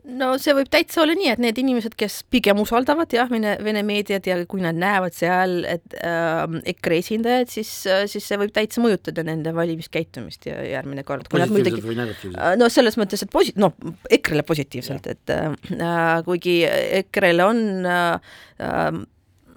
[0.05, 3.83] No see võib täitsa olla nii, et need inimesed, kes pigem usaldavad jah, Vene, Vene
[3.87, 6.43] meediat ja kui nad näevad seal, et äh,
[6.75, 7.71] EKRE esindajad, siis,
[8.11, 11.29] siis see võib täitsa mõjutada nende valimiskäitumist ja järgmine kord.
[11.31, 12.61] positiivselt muidugi, või negatiivselt?
[12.61, 13.75] no selles mõttes, et posi-, noh,
[14.19, 16.61] EKRE-le positiivselt, et äh, kuigi
[17.01, 19.03] EKRE-l on äh,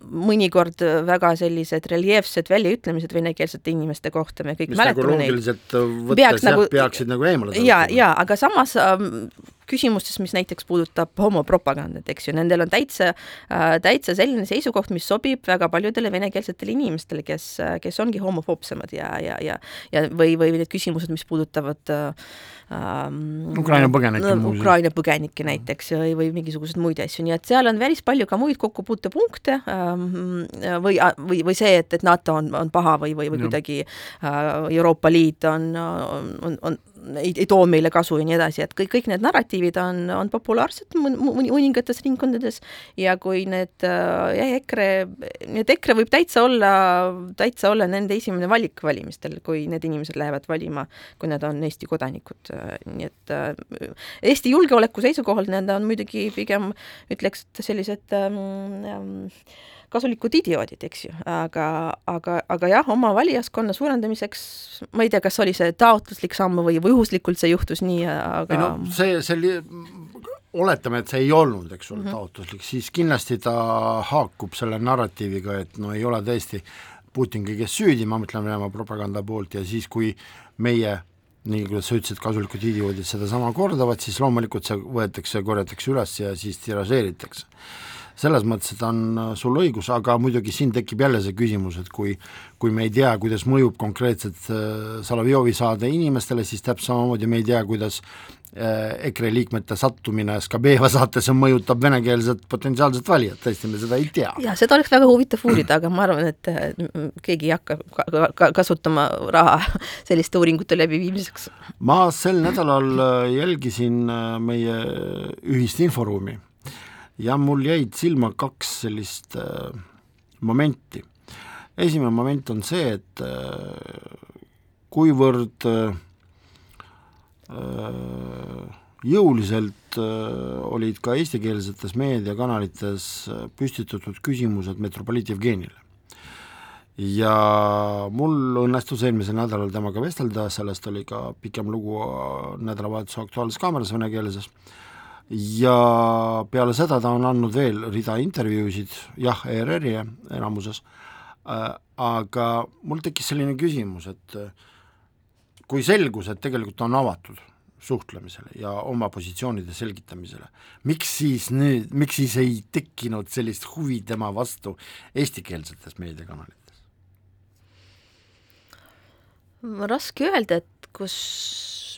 [0.08, 6.22] mõnikord väga sellised reljeefsed väljaütlemised venekeelsete inimeste kohta, me kõik mis mäletame nagu loogiliselt võttes
[6.22, 9.28] peaks, jah nagu,, peaksid nagu eemale ja, ja aga samas ähm,
[9.68, 15.08] küsimustes, mis näiteks puudutab homopropagandat, eks ju, nendel on täitsa äh,, täitsa selline seisukoht, mis
[15.08, 17.50] sobib väga paljudele venekeelsetele inimestele, kes,
[17.84, 19.58] kes ongi homofoobsemad ja, ja, ja
[19.92, 22.30] ja või, või need küsimused, mis puudutavad äh,
[22.74, 27.70] ähm, Ukraina põgenikke no, Ukraina põgenikke näiteks või, või mingisuguseid muid asju, nii et seal
[27.70, 30.44] on päris palju ka muid kokkupuutepunkte ähm,
[30.84, 34.38] või, või, või see, et, et NATO on, on paha või, või, või kuidagi äh,
[34.74, 36.78] Euroopa Liit on, on, on,
[37.16, 40.30] ei, ei too meile kasu ja nii edasi, et kõik, kõik need narratiivid on, on
[40.32, 42.60] populaarsed mõningates ringkondades.
[42.98, 44.88] Ja kui need äh, EKRE,
[45.46, 46.72] nii et EKRE võib täitsa olla,
[47.38, 50.86] täitsa olla nende esimene valik valimistel, kui need inimesed lähevad valima,
[51.18, 52.52] kui nad on Eesti kodanikud,
[52.86, 53.88] nii et äh,
[54.22, 56.72] Eesti julgeoleku seisukohalt need on muidugi pigem
[57.12, 58.38] ütleks, et sellised ähm,
[58.88, 59.12] ähm,
[59.92, 61.68] kasulikud idioodid, eks ju, aga,
[62.10, 64.42] aga, aga jah, oma valijaskonna suurendamiseks,
[64.92, 68.54] ma ei tea, kas oli see taotluslik samm või, või juhuslikult see juhtus nii, aga
[68.54, 69.54] ei no see, see oli,
[70.60, 72.18] oletame, et see ei olnud, eks ole mm, -hmm.
[72.18, 73.56] taotluslik, siis kindlasti ta
[74.10, 76.62] haakub selle narratiiviga, et no ei ole tõesti
[77.12, 80.12] Putin kõiges süüdi, ma mõtlen Venemaa propaganda poolt ja siis, kui
[80.58, 80.98] meie
[81.48, 86.34] nii kuidas sa ütlesid, kasulikud idioodid sedasama kordavad, siis loomulikult see võetakse, korjatakse üles ja
[86.38, 87.46] siis tiražeeritakse
[88.18, 91.92] selles mõttes, et on äh, sul õigus, aga muidugi siin tekib jälle see küsimus, et
[91.92, 92.16] kui
[92.58, 97.38] kui me ei tea, kuidas mõjub konkreetselt äh, Solovjovi saade inimestele, siis täpselt samamoodi me
[97.38, 103.78] ei tea, kuidas äh, EKRE liikmete sattumine Skabeva saatesse mõjutab venekeelset potentsiaalset valijat, tõesti, me
[103.78, 104.32] seda ei tea.
[104.42, 106.50] jaa, seda oleks väga huvitav uurida, aga ma arvan, et
[107.22, 109.60] keegi ei hakka ka, ka, kasutama raha
[110.08, 111.48] selliste uuringute läbiviimiseks.
[111.78, 112.90] ma sel nädalal
[113.30, 114.02] jälgisin
[114.42, 114.82] meie
[115.46, 116.40] ühist inforuumi
[117.18, 119.70] ja mul jäid silma kaks sellist äh,
[120.40, 121.04] momenti.
[121.78, 123.28] esimene moment on see, et äh,
[124.90, 125.94] kuivõrd äh,
[129.06, 135.76] jõuliselt äh, olid ka eestikeelsetes meediakanalites äh, püstitatud küsimused metropoliit Jevgenile.
[136.98, 143.60] ja mul õnnestus eelmisel nädalal temaga vestelda, sellest oli ka pikem lugu äh, nädalavahetuse Aktuaalses
[143.62, 144.50] Kaameras venekeelses,
[145.30, 150.80] ja peale seda ta on andnud veel rida intervjuusid, jah, ERR-i enamuses
[151.44, 152.48] äh,, aga
[152.88, 154.66] mul tekkis selline küsimus, et äh,
[155.68, 157.44] kui selgus, et tegelikult on avatud
[157.88, 160.48] suhtlemisele ja oma positsioonide selgitamisele,
[160.90, 164.76] miks siis nüüd, miks siis ei tekkinud sellist huvi tema vastu
[165.14, 166.56] eestikeelsetes meediakanalites?
[169.90, 171.14] raske öelda, et kus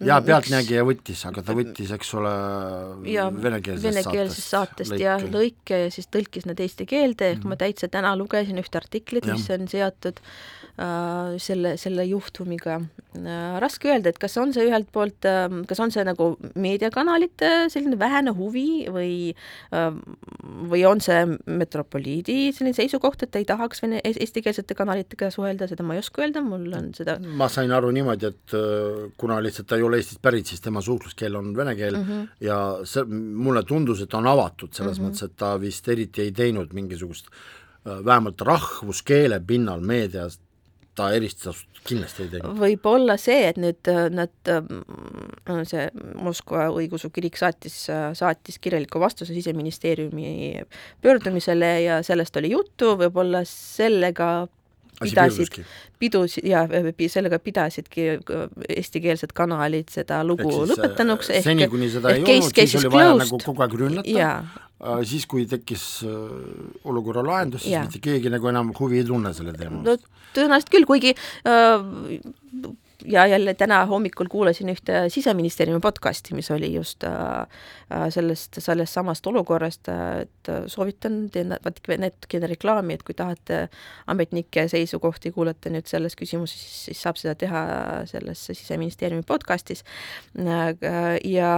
[0.00, 2.32] jaa, Pealtnägija võttis, aga ta võttis, eks ole,
[3.04, 7.52] venekeelsest venekeelsest saatest, saatest ja lõike ja siis tõlkis need eesti keelde, ehk mm -hmm.
[7.52, 13.58] ma täitsa täna lugesin ühte artiklit, mis on seotud äh, selle, selle juhtumiga äh,.
[13.60, 17.98] raske öelda, et kas on see ühelt poolt äh,, kas on see nagu meediakanalite selline
[18.00, 19.34] vähene huvi või
[19.74, 19.90] äh,
[20.70, 25.96] või on see metropoliidi selline seisukoht, et ei tahaks vene, eestikeelsete kanalitega suhelda, seda ma
[25.96, 29.78] ei oska öelda, mul on seda ma sain aru niimoodi, et äh, kuna lihtsalt ta
[29.78, 32.28] ei ole Eestist pärit, siis tema suhtluskeel on vene keel mm -hmm.
[32.46, 35.10] ja see, mulle tundus, et ta on avatud selles mm -hmm.
[35.10, 40.40] mõttes, et ta vist eriti ei teinud mingisugust äh, vähemalt rahvuskeele pinnal meedias
[40.98, 42.58] ta eristust kindlasti ei teinud.
[42.60, 45.88] võib olla see, et nüüd äh, nad, äh, see
[46.20, 47.82] Moskva õigeusu kirik saatis,
[48.18, 50.64] saatis kirjaliku vastuse Siseministeeriumi
[51.02, 54.48] pöördumisele ja sellest oli juttu, võib-olla sellega
[55.00, 55.60] pidasid,
[55.98, 56.64] pidusid ja
[57.08, 58.06] sellega pidasidki
[58.68, 61.30] eestikeelsed kanalid seda lugu ehk siis, lõpetanuks.
[61.34, 63.24] Äh, seni, kuni seda ei olnud, siis oli vaja closed.
[63.24, 64.66] nagu kogu aeg rünnata, äh,
[65.04, 66.12] siis kui tekkis äh,
[66.88, 67.84] olukorra lahendus, siis ja.
[67.86, 70.20] mitte keegi nagu enam huvi ei tunne selle teema vastu no,.
[70.36, 71.14] tõenäoliselt küll, kuigi
[71.48, 72.30] äh,
[73.04, 77.12] ja jälle täna hommikul kuulasin ühte Siseministeeriumi podcasti, mis oli just äh,
[77.92, 79.88] äh sellest, sellest samast olukorrast,
[80.22, 83.66] et soovitan, teen natukene reklaami, et kui tahate
[84.06, 87.64] ametnike seisukohti kuulata nüüd selles küsimuses, siis, siis saab seda teha
[88.10, 89.84] selles Siseministeeriumi podcastis
[90.40, 90.72] äh,
[91.24, 91.52] ja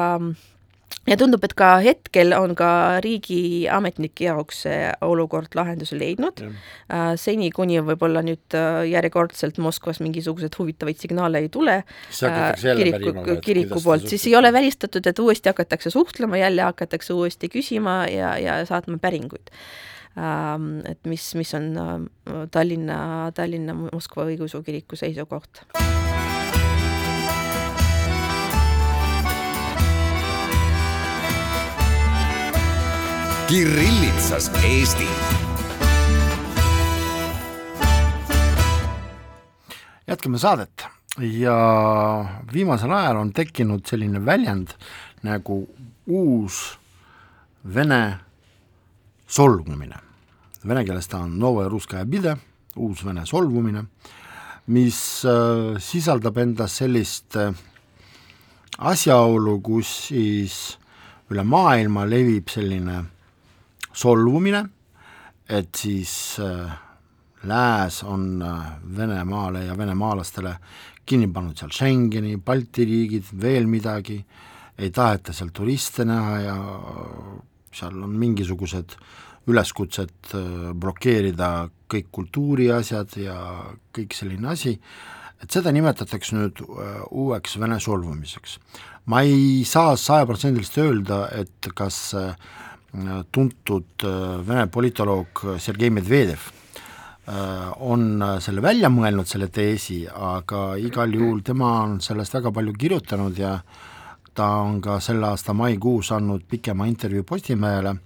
[1.08, 6.44] ja tundub, et ka hetkel on ka riigiametnike jaoks see olukord lahenduse leidnud.
[6.44, 13.38] Äh, seni, kuni võib-olla nüüd äh, järjekordselt Moskvas mingisuguseid huvitavaid signaale ei tule äh, kiriku,
[13.44, 18.36] kiriku poolt, siis ei ole välistatud, et uuesti hakatakse suhtlema, jälle hakatakse uuesti küsima ja,
[18.38, 19.50] ja saatma päringuid
[20.16, 21.72] ähm, et mis, mis on
[22.54, 25.66] Tallinna, Tallinna Moskva õigeusu kiriku seisukoht.
[33.52, 35.06] Kirillitsas Eesti.
[40.06, 40.86] jätkame saadet
[41.18, 41.56] ja
[42.52, 44.72] viimasel ajal on tekkinud selline väljend
[45.28, 45.68] nagu
[46.06, 46.78] uus
[47.74, 48.00] vene
[49.28, 50.00] solvumine.
[50.68, 52.36] Vene keeles ta on Novoje Ruskaja Bide,
[52.76, 53.84] uus vene solvumine,
[54.66, 57.52] mis äh, sisaldab endas sellist äh,
[58.78, 60.78] asjaolu, kus siis
[61.28, 63.02] üle maailma levib selline
[63.92, 64.62] solvumine,
[65.48, 66.72] et siis äh,
[67.48, 70.54] lääs on äh, Venemaale ja venemaalastele
[71.06, 74.20] kinni pannud seal Schengeni, Balti riigid, veel midagi,
[74.78, 76.56] ei taheta seal turiste näha ja
[77.72, 78.96] seal on mingisugused
[79.50, 83.36] üleskutsed äh, blokeerida kõik kultuuriasjad ja
[83.92, 84.78] kõik selline asi,
[85.42, 86.62] et seda nimetatakse nüüd
[87.10, 88.58] uueks Vene solvumiseks.
[89.06, 92.36] ma ei saa sajaprotsendiliselt öelda, et kas äh,
[93.30, 96.40] tuntud äh, Vene politoloog Sergei Medvedev
[97.26, 102.52] äh, on äh, selle välja mõelnud, selle teesi, aga igal juhul tema on sellest väga
[102.52, 103.56] palju kirjutanud ja
[104.34, 107.96] ta on ka selle aasta maikuus andnud pikema intervjuu Postimehele,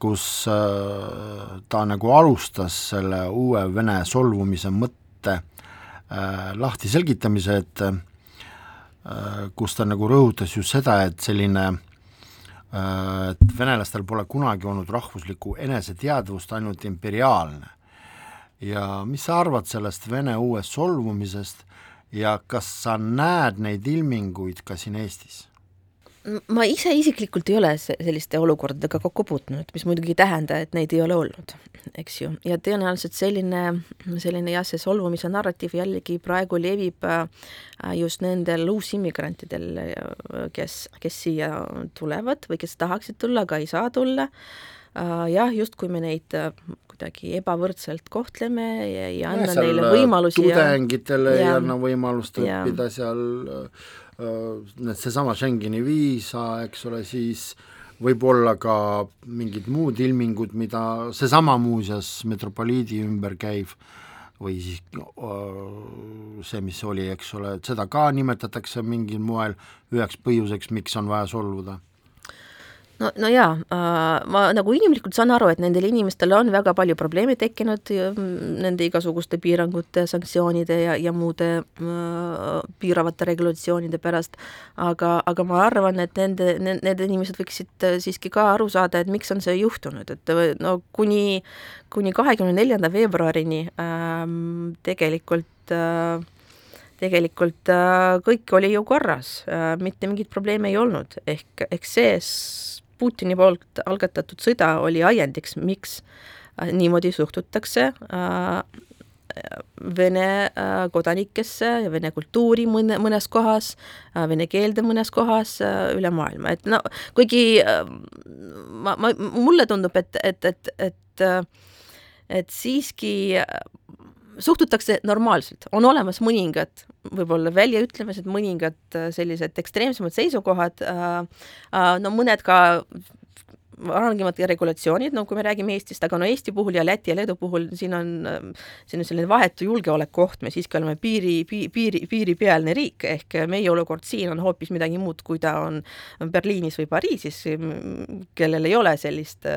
[0.00, 0.48] kus
[1.68, 5.34] ta nagu alustas selle uue Vene solvumise mõtte
[6.56, 7.82] lahti selgitamise, et
[9.52, 11.66] kus ta nagu rõhutas just seda, et selline
[12.72, 17.66] et venelastel pole kunagi olnud rahvuslikku eneseteadvust, ainult imperiaalne.
[18.60, 21.64] ja mis sa arvad sellest Vene uuest solvumisest
[22.12, 25.49] ja kas sa näed neid ilminguid ka siin Eestis?
[26.52, 30.92] Ma ise isiklikult ei ole selliste olukordadega kokku puutunud, mis muidugi ei tähenda, et neid
[30.92, 31.54] ei ole olnud,
[32.00, 33.62] eks ju, ja tõenäoliselt selline,
[34.20, 37.24] selline jah, see solvumise narratiiv jällegi praegu levib äh,
[37.96, 39.70] just nendel uusimmigrantidel,
[40.56, 41.54] kes, kes siia
[41.96, 44.28] tulevad või kes tahaksid tulla, aga ei saa tulla.
[44.98, 46.50] Äh, jah, justkui me neid äh,
[46.90, 50.42] kuidagi ebavõrdselt kohtleme ja ei anna ja, neile võimalusi.
[50.42, 53.70] tudengitele ja, ei anna võimalust õppida seal Äh,
[54.20, 57.50] seesama Schengeni viisa, eks ole, siis
[58.00, 58.74] võib-olla ka
[59.28, 63.74] mingid muud ilmingud, mida seesama muuseas metropoliidi ümber käiv
[64.40, 69.56] või siis äh, see, mis oli, eks ole, et seda ka nimetatakse mingil moel
[69.92, 71.76] üheks põhjuseks, miks on vaja solvuda
[73.00, 76.96] no, no jaa äh,, ma nagu inimlikult saan aru, et nendel inimestel on väga palju
[76.98, 77.92] probleeme tekkinud
[78.60, 82.48] nende igasuguste piirangute, sanktsioonide ja, ja muude äh,
[82.82, 84.36] piiravate regulatsioonide pärast,
[84.76, 89.32] aga, aga ma arvan, et nende, need inimesed võiksid siiski ka aru saada, et miks
[89.34, 91.40] on see juhtunud, et no kuni,
[91.92, 94.26] kuni kahekümne neljanda veebruarini äh,
[94.86, 96.28] tegelikult äh,
[97.00, 102.18] tegelikult äh, kõik oli ju korras äh,, mitte mingeid probleeme ei olnud, ehk, ehk see
[103.00, 106.00] Putini poolt algatatud sõda oli ajendiks, miks
[106.60, 108.86] äh, niimoodi suhtutakse äh,
[109.96, 113.76] Vene äh, kodanikesse ja vene kultuuri mõne, mõnes kohas,
[114.28, 115.52] vene keelde mõnes kohas
[115.94, 116.80] üle maailma, et no
[117.14, 121.30] kuigi ma, ma, mulle tundub, et, et, et, et
[122.30, 123.38] et siiski
[124.40, 131.16] suhtutakse normaalselt, on olemas mõningad võib-olla väljaütlemised, mõningad äh, sellised ekstreemsemad seisukohad, äh,
[131.72, 132.60] äh, no mõned ka
[133.88, 137.36] rangemad regulatsioonid, no kui me räägime Eestist, aga no Eesti puhul ja Läti ja Leedu
[137.40, 138.10] puhul siin on,
[138.86, 144.04] siin on selline vahetu julgeolekuoht, me siiski oleme piiri, piiri, piiripealne riik, ehk meie olukord
[144.06, 145.80] siin on hoopis midagi muud, kui ta on
[146.32, 147.42] Berliinis või Pariisis,
[148.38, 149.48] kellel ei ole sellist,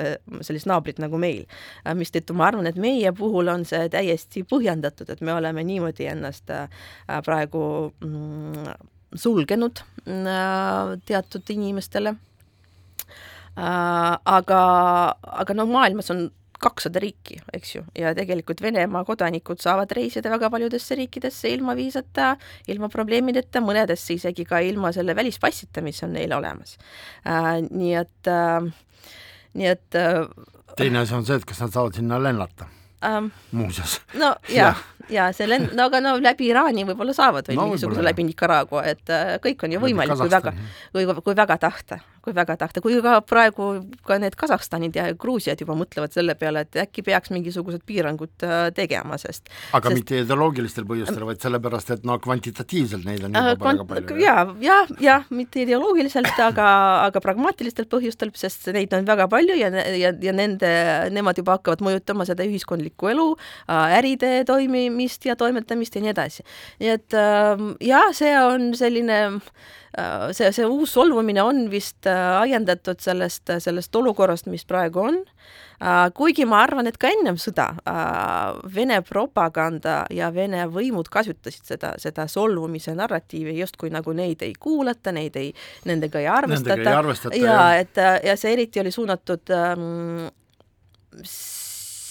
[0.42, 1.46] sellist naabrit nagu meil.
[2.00, 6.50] mistõttu ma arvan, et meie puhul on see täiesti põhjendatud, et me oleme niimoodi ennast
[6.54, 6.68] äh,
[7.26, 7.64] praegu
[8.04, 8.70] mm,
[9.16, 12.33] sulgenud äh, teatud inimestele Äh,
[13.56, 14.62] aga,
[15.44, 16.28] aga noh, maailmas on
[16.64, 22.34] kakssada riiki, eks ju, ja tegelikult Venemaa kodanikud saavad reisida väga paljudesse riikidesse ilma viisata,
[22.72, 26.78] ilma probleemideta, mõnedesse isegi ka ilma selle välispassita, mis on neil olemas
[27.28, 27.60] äh,.
[27.68, 28.70] nii et äh,,
[29.60, 30.24] nii et äh,
[30.78, 32.70] teine asi on see, et kas nad saavad sinna lennata
[33.04, 34.00] ähm, muuseas.
[34.20, 34.74] no ja,
[35.12, 38.86] ja see lend-, no aga no läbi Iraani võib-olla saavad või no, mingisuguse läbi Nicaragua,
[38.94, 40.56] et äh, kõik on ju võimalik, kui väga,
[40.94, 43.70] kui, kui väga tahta kui väga tahta, kui ka praegu
[44.08, 48.70] ka need Kasahstanid ja Gruusiad juba mõtlevad selle peale, et äkki peaks mingisugused piirangud äh,
[48.76, 53.74] tegema, sest aga sest, mitte ideoloogilistel põhjustel, vaid sellepärast, et no kvantitatiivselt neid on juba
[53.74, 54.20] väga palju.
[54.24, 56.70] jaa, jah, jah, mitte ideoloogiliselt, aga,
[57.10, 60.72] aga pragmaatilistel põhjustel, sest neid on väga palju ja, ja, ja nende,
[61.12, 63.28] nemad juba hakkavad mõjutama seda ühiskondlikku elu,
[63.68, 64.93] äh, äride toimimist
[65.26, 66.46] ja toimetamist ja nii edasi.
[66.82, 69.20] nii et ähm, jah, see on selline
[69.98, 75.20] äh, see, see uus solvumine on vist äh, ajendatud sellest, sellest olukorrast, mis praegu on.
[75.84, 77.72] Äh, kuigi ma arvan, et ka ennem sõda
[78.76, 85.12] Vene propaganda ja Vene võimud kasutasid seda, seda solvumise narratiivi justkui nagu neid ei kuulata,
[85.16, 85.52] neid ei,
[85.90, 86.96] nendega ei arvestata.
[87.38, 90.30] Ja et ja see eriti oli suunatud ähm,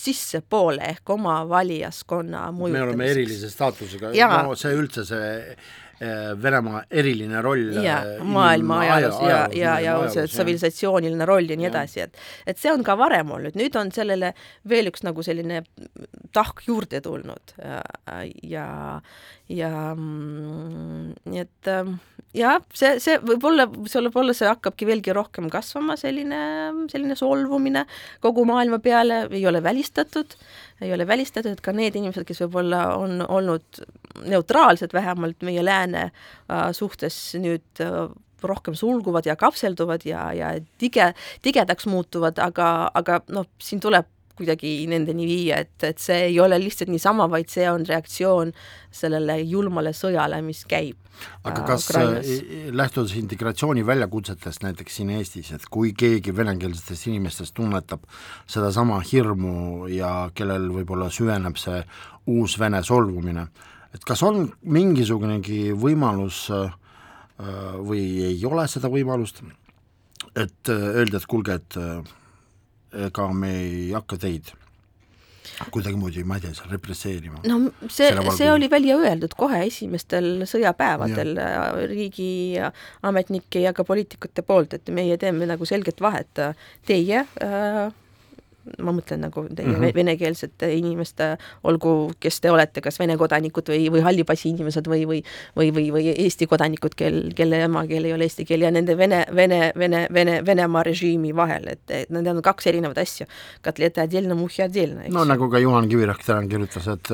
[0.02, 2.78] sissepoole ehk oma valijaskonna mõjutamiseks.
[2.78, 5.56] me oleme erilise staatusega, no see üldse, see
[6.42, 11.58] Venemaa eriline roll ja eh, maailma ajaloos ja, ja, ja, ja see tsivilisatsiooniline roll ja
[11.58, 14.32] nii edasi, et et see on ka varem olnud, nüüd on sellele
[14.68, 15.62] veel üks nagu selline
[16.34, 17.82] tahk juurde tulnud ja,
[18.42, 18.66] ja,
[19.52, 21.96] ja mm, nii et ähm,
[22.36, 26.40] jah, see, see võib-olla, see võib-olla see hakkabki veelgi rohkem kasvama, selline,
[26.92, 27.84] selline solvumine
[28.24, 30.36] kogu maailma peale, ei ole välistatud,
[30.82, 33.82] ei ole välistatud, et ka need inimesed, kes võib-olla on olnud
[34.24, 38.08] neutraalsed vähemalt meie lääne äh, suhtes nüüd äh,
[38.42, 44.08] rohkem sulguvad ja kapselduvad ja, ja tige, tigedaks muutuvad, aga, aga noh, siin tuleb
[44.42, 48.52] kuidagi nendeni viia, et, et see ei ole lihtsalt niisama, vaid see on reaktsioon
[48.92, 50.96] sellele julmale sõjale, mis käib.
[51.44, 52.30] aga äh, kas Ukrainas.
[52.72, 58.08] lähtudes integratsiooni väljakutsetest näiteks siin Eestis, et kui keegi venekeelsetest inimestest tunnetab
[58.46, 61.82] sedasama hirmu ja kellel võib-olla süveneb see
[62.32, 63.46] uus vene solvumine,
[63.94, 66.72] et kas on mingisugunegi võimalus äh,
[67.82, 69.42] või ei ole seda võimalust,
[70.38, 71.78] et öelda, et kuulge, et
[73.08, 74.52] ega me ei hakka teid
[75.72, 77.40] kuidagimoodi, ma ei tea, seal represseerima.
[77.48, 77.58] no
[77.90, 81.48] see, see oli välja öeldud kohe esimestel sõjapäevadel ja.
[81.48, 86.44] Äh, riigiametnike ja ka poliitikute poolt, et meie teeme nagu selget vahet,
[86.88, 87.82] teie äh,
[88.83, 89.95] ma mõtlen nagu teie mm -hmm.
[89.95, 91.29] venekeelsete inimeste,
[91.63, 95.21] olgu, kes te olete, kas Vene kodanikud või, või halli passi inimesed või, või
[95.55, 99.25] või, või, või Eesti kodanikud, kel, kelle emakeel ei ole eesti keel ja nende Vene,
[99.35, 103.27] Vene, Vene, Vene, Venemaa režiimi vahel, et, et need on kaks erinevat asja.
[103.63, 105.13] Kotleta отдельно, muhhi отдельно, eks.
[105.13, 107.13] no nagu ka Juhan Kivirähk täna kirjutas, et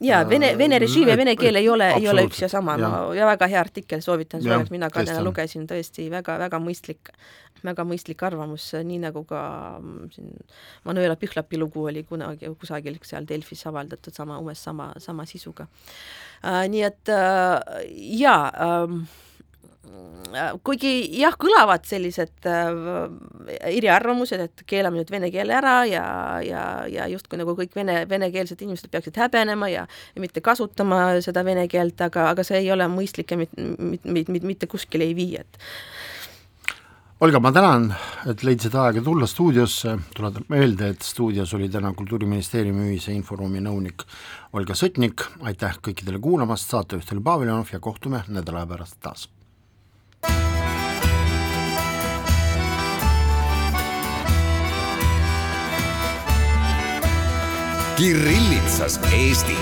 [0.00, 3.12] jaa, vene, vene režiim ja vene keel ei ole, ei ole üks ja sama, no
[3.16, 7.12] ja väga hea artikkel, soovitan sulle, mina ka täna lugesin, tõesti väga-väga mõistlik,
[7.63, 9.41] väga mõistlik arvamus, nii nagu ka
[9.79, 10.31] mm, siin
[10.87, 15.67] Manuela Pihlapi lugu oli kunagi kusagil seal Delfis avaldatud sama, umbes sama, sama sisuga
[16.43, 16.65] äh,.
[16.69, 17.59] nii et äh,
[18.23, 18.97] jaa äh,
[20.63, 22.69] kuigi jah, kõlavad sellised äh,
[23.69, 26.05] eriarvamused, et keelame nüüd vene keele ära ja,
[26.45, 29.85] ja, ja justkui nagu kõik vene, venekeelsed inimesed peaksid häbenema ja,
[30.15, 34.05] ja mitte kasutama seda vene keelt, aga, aga see ei ole mõistlik ja mitte mit,
[34.05, 35.59] mit, mit, mitte kuskile ei vii, et
[37.23, 37.85] Olga, ma tänan,
[38.27, 44.03] et leidsid aega tulla stuudiosse, tuletan meelde, et stuudios oli täna Kultuuriministeeriumi ühise inforuumi nõunik
[44.59, 49.29] Olga Sõtnik, aitäh kõikidele kuulamast, saatejuht oli Pavel Janov ja kohtume nädala pärast taas.
[57.95, 59.55] Kirillitsas Eesti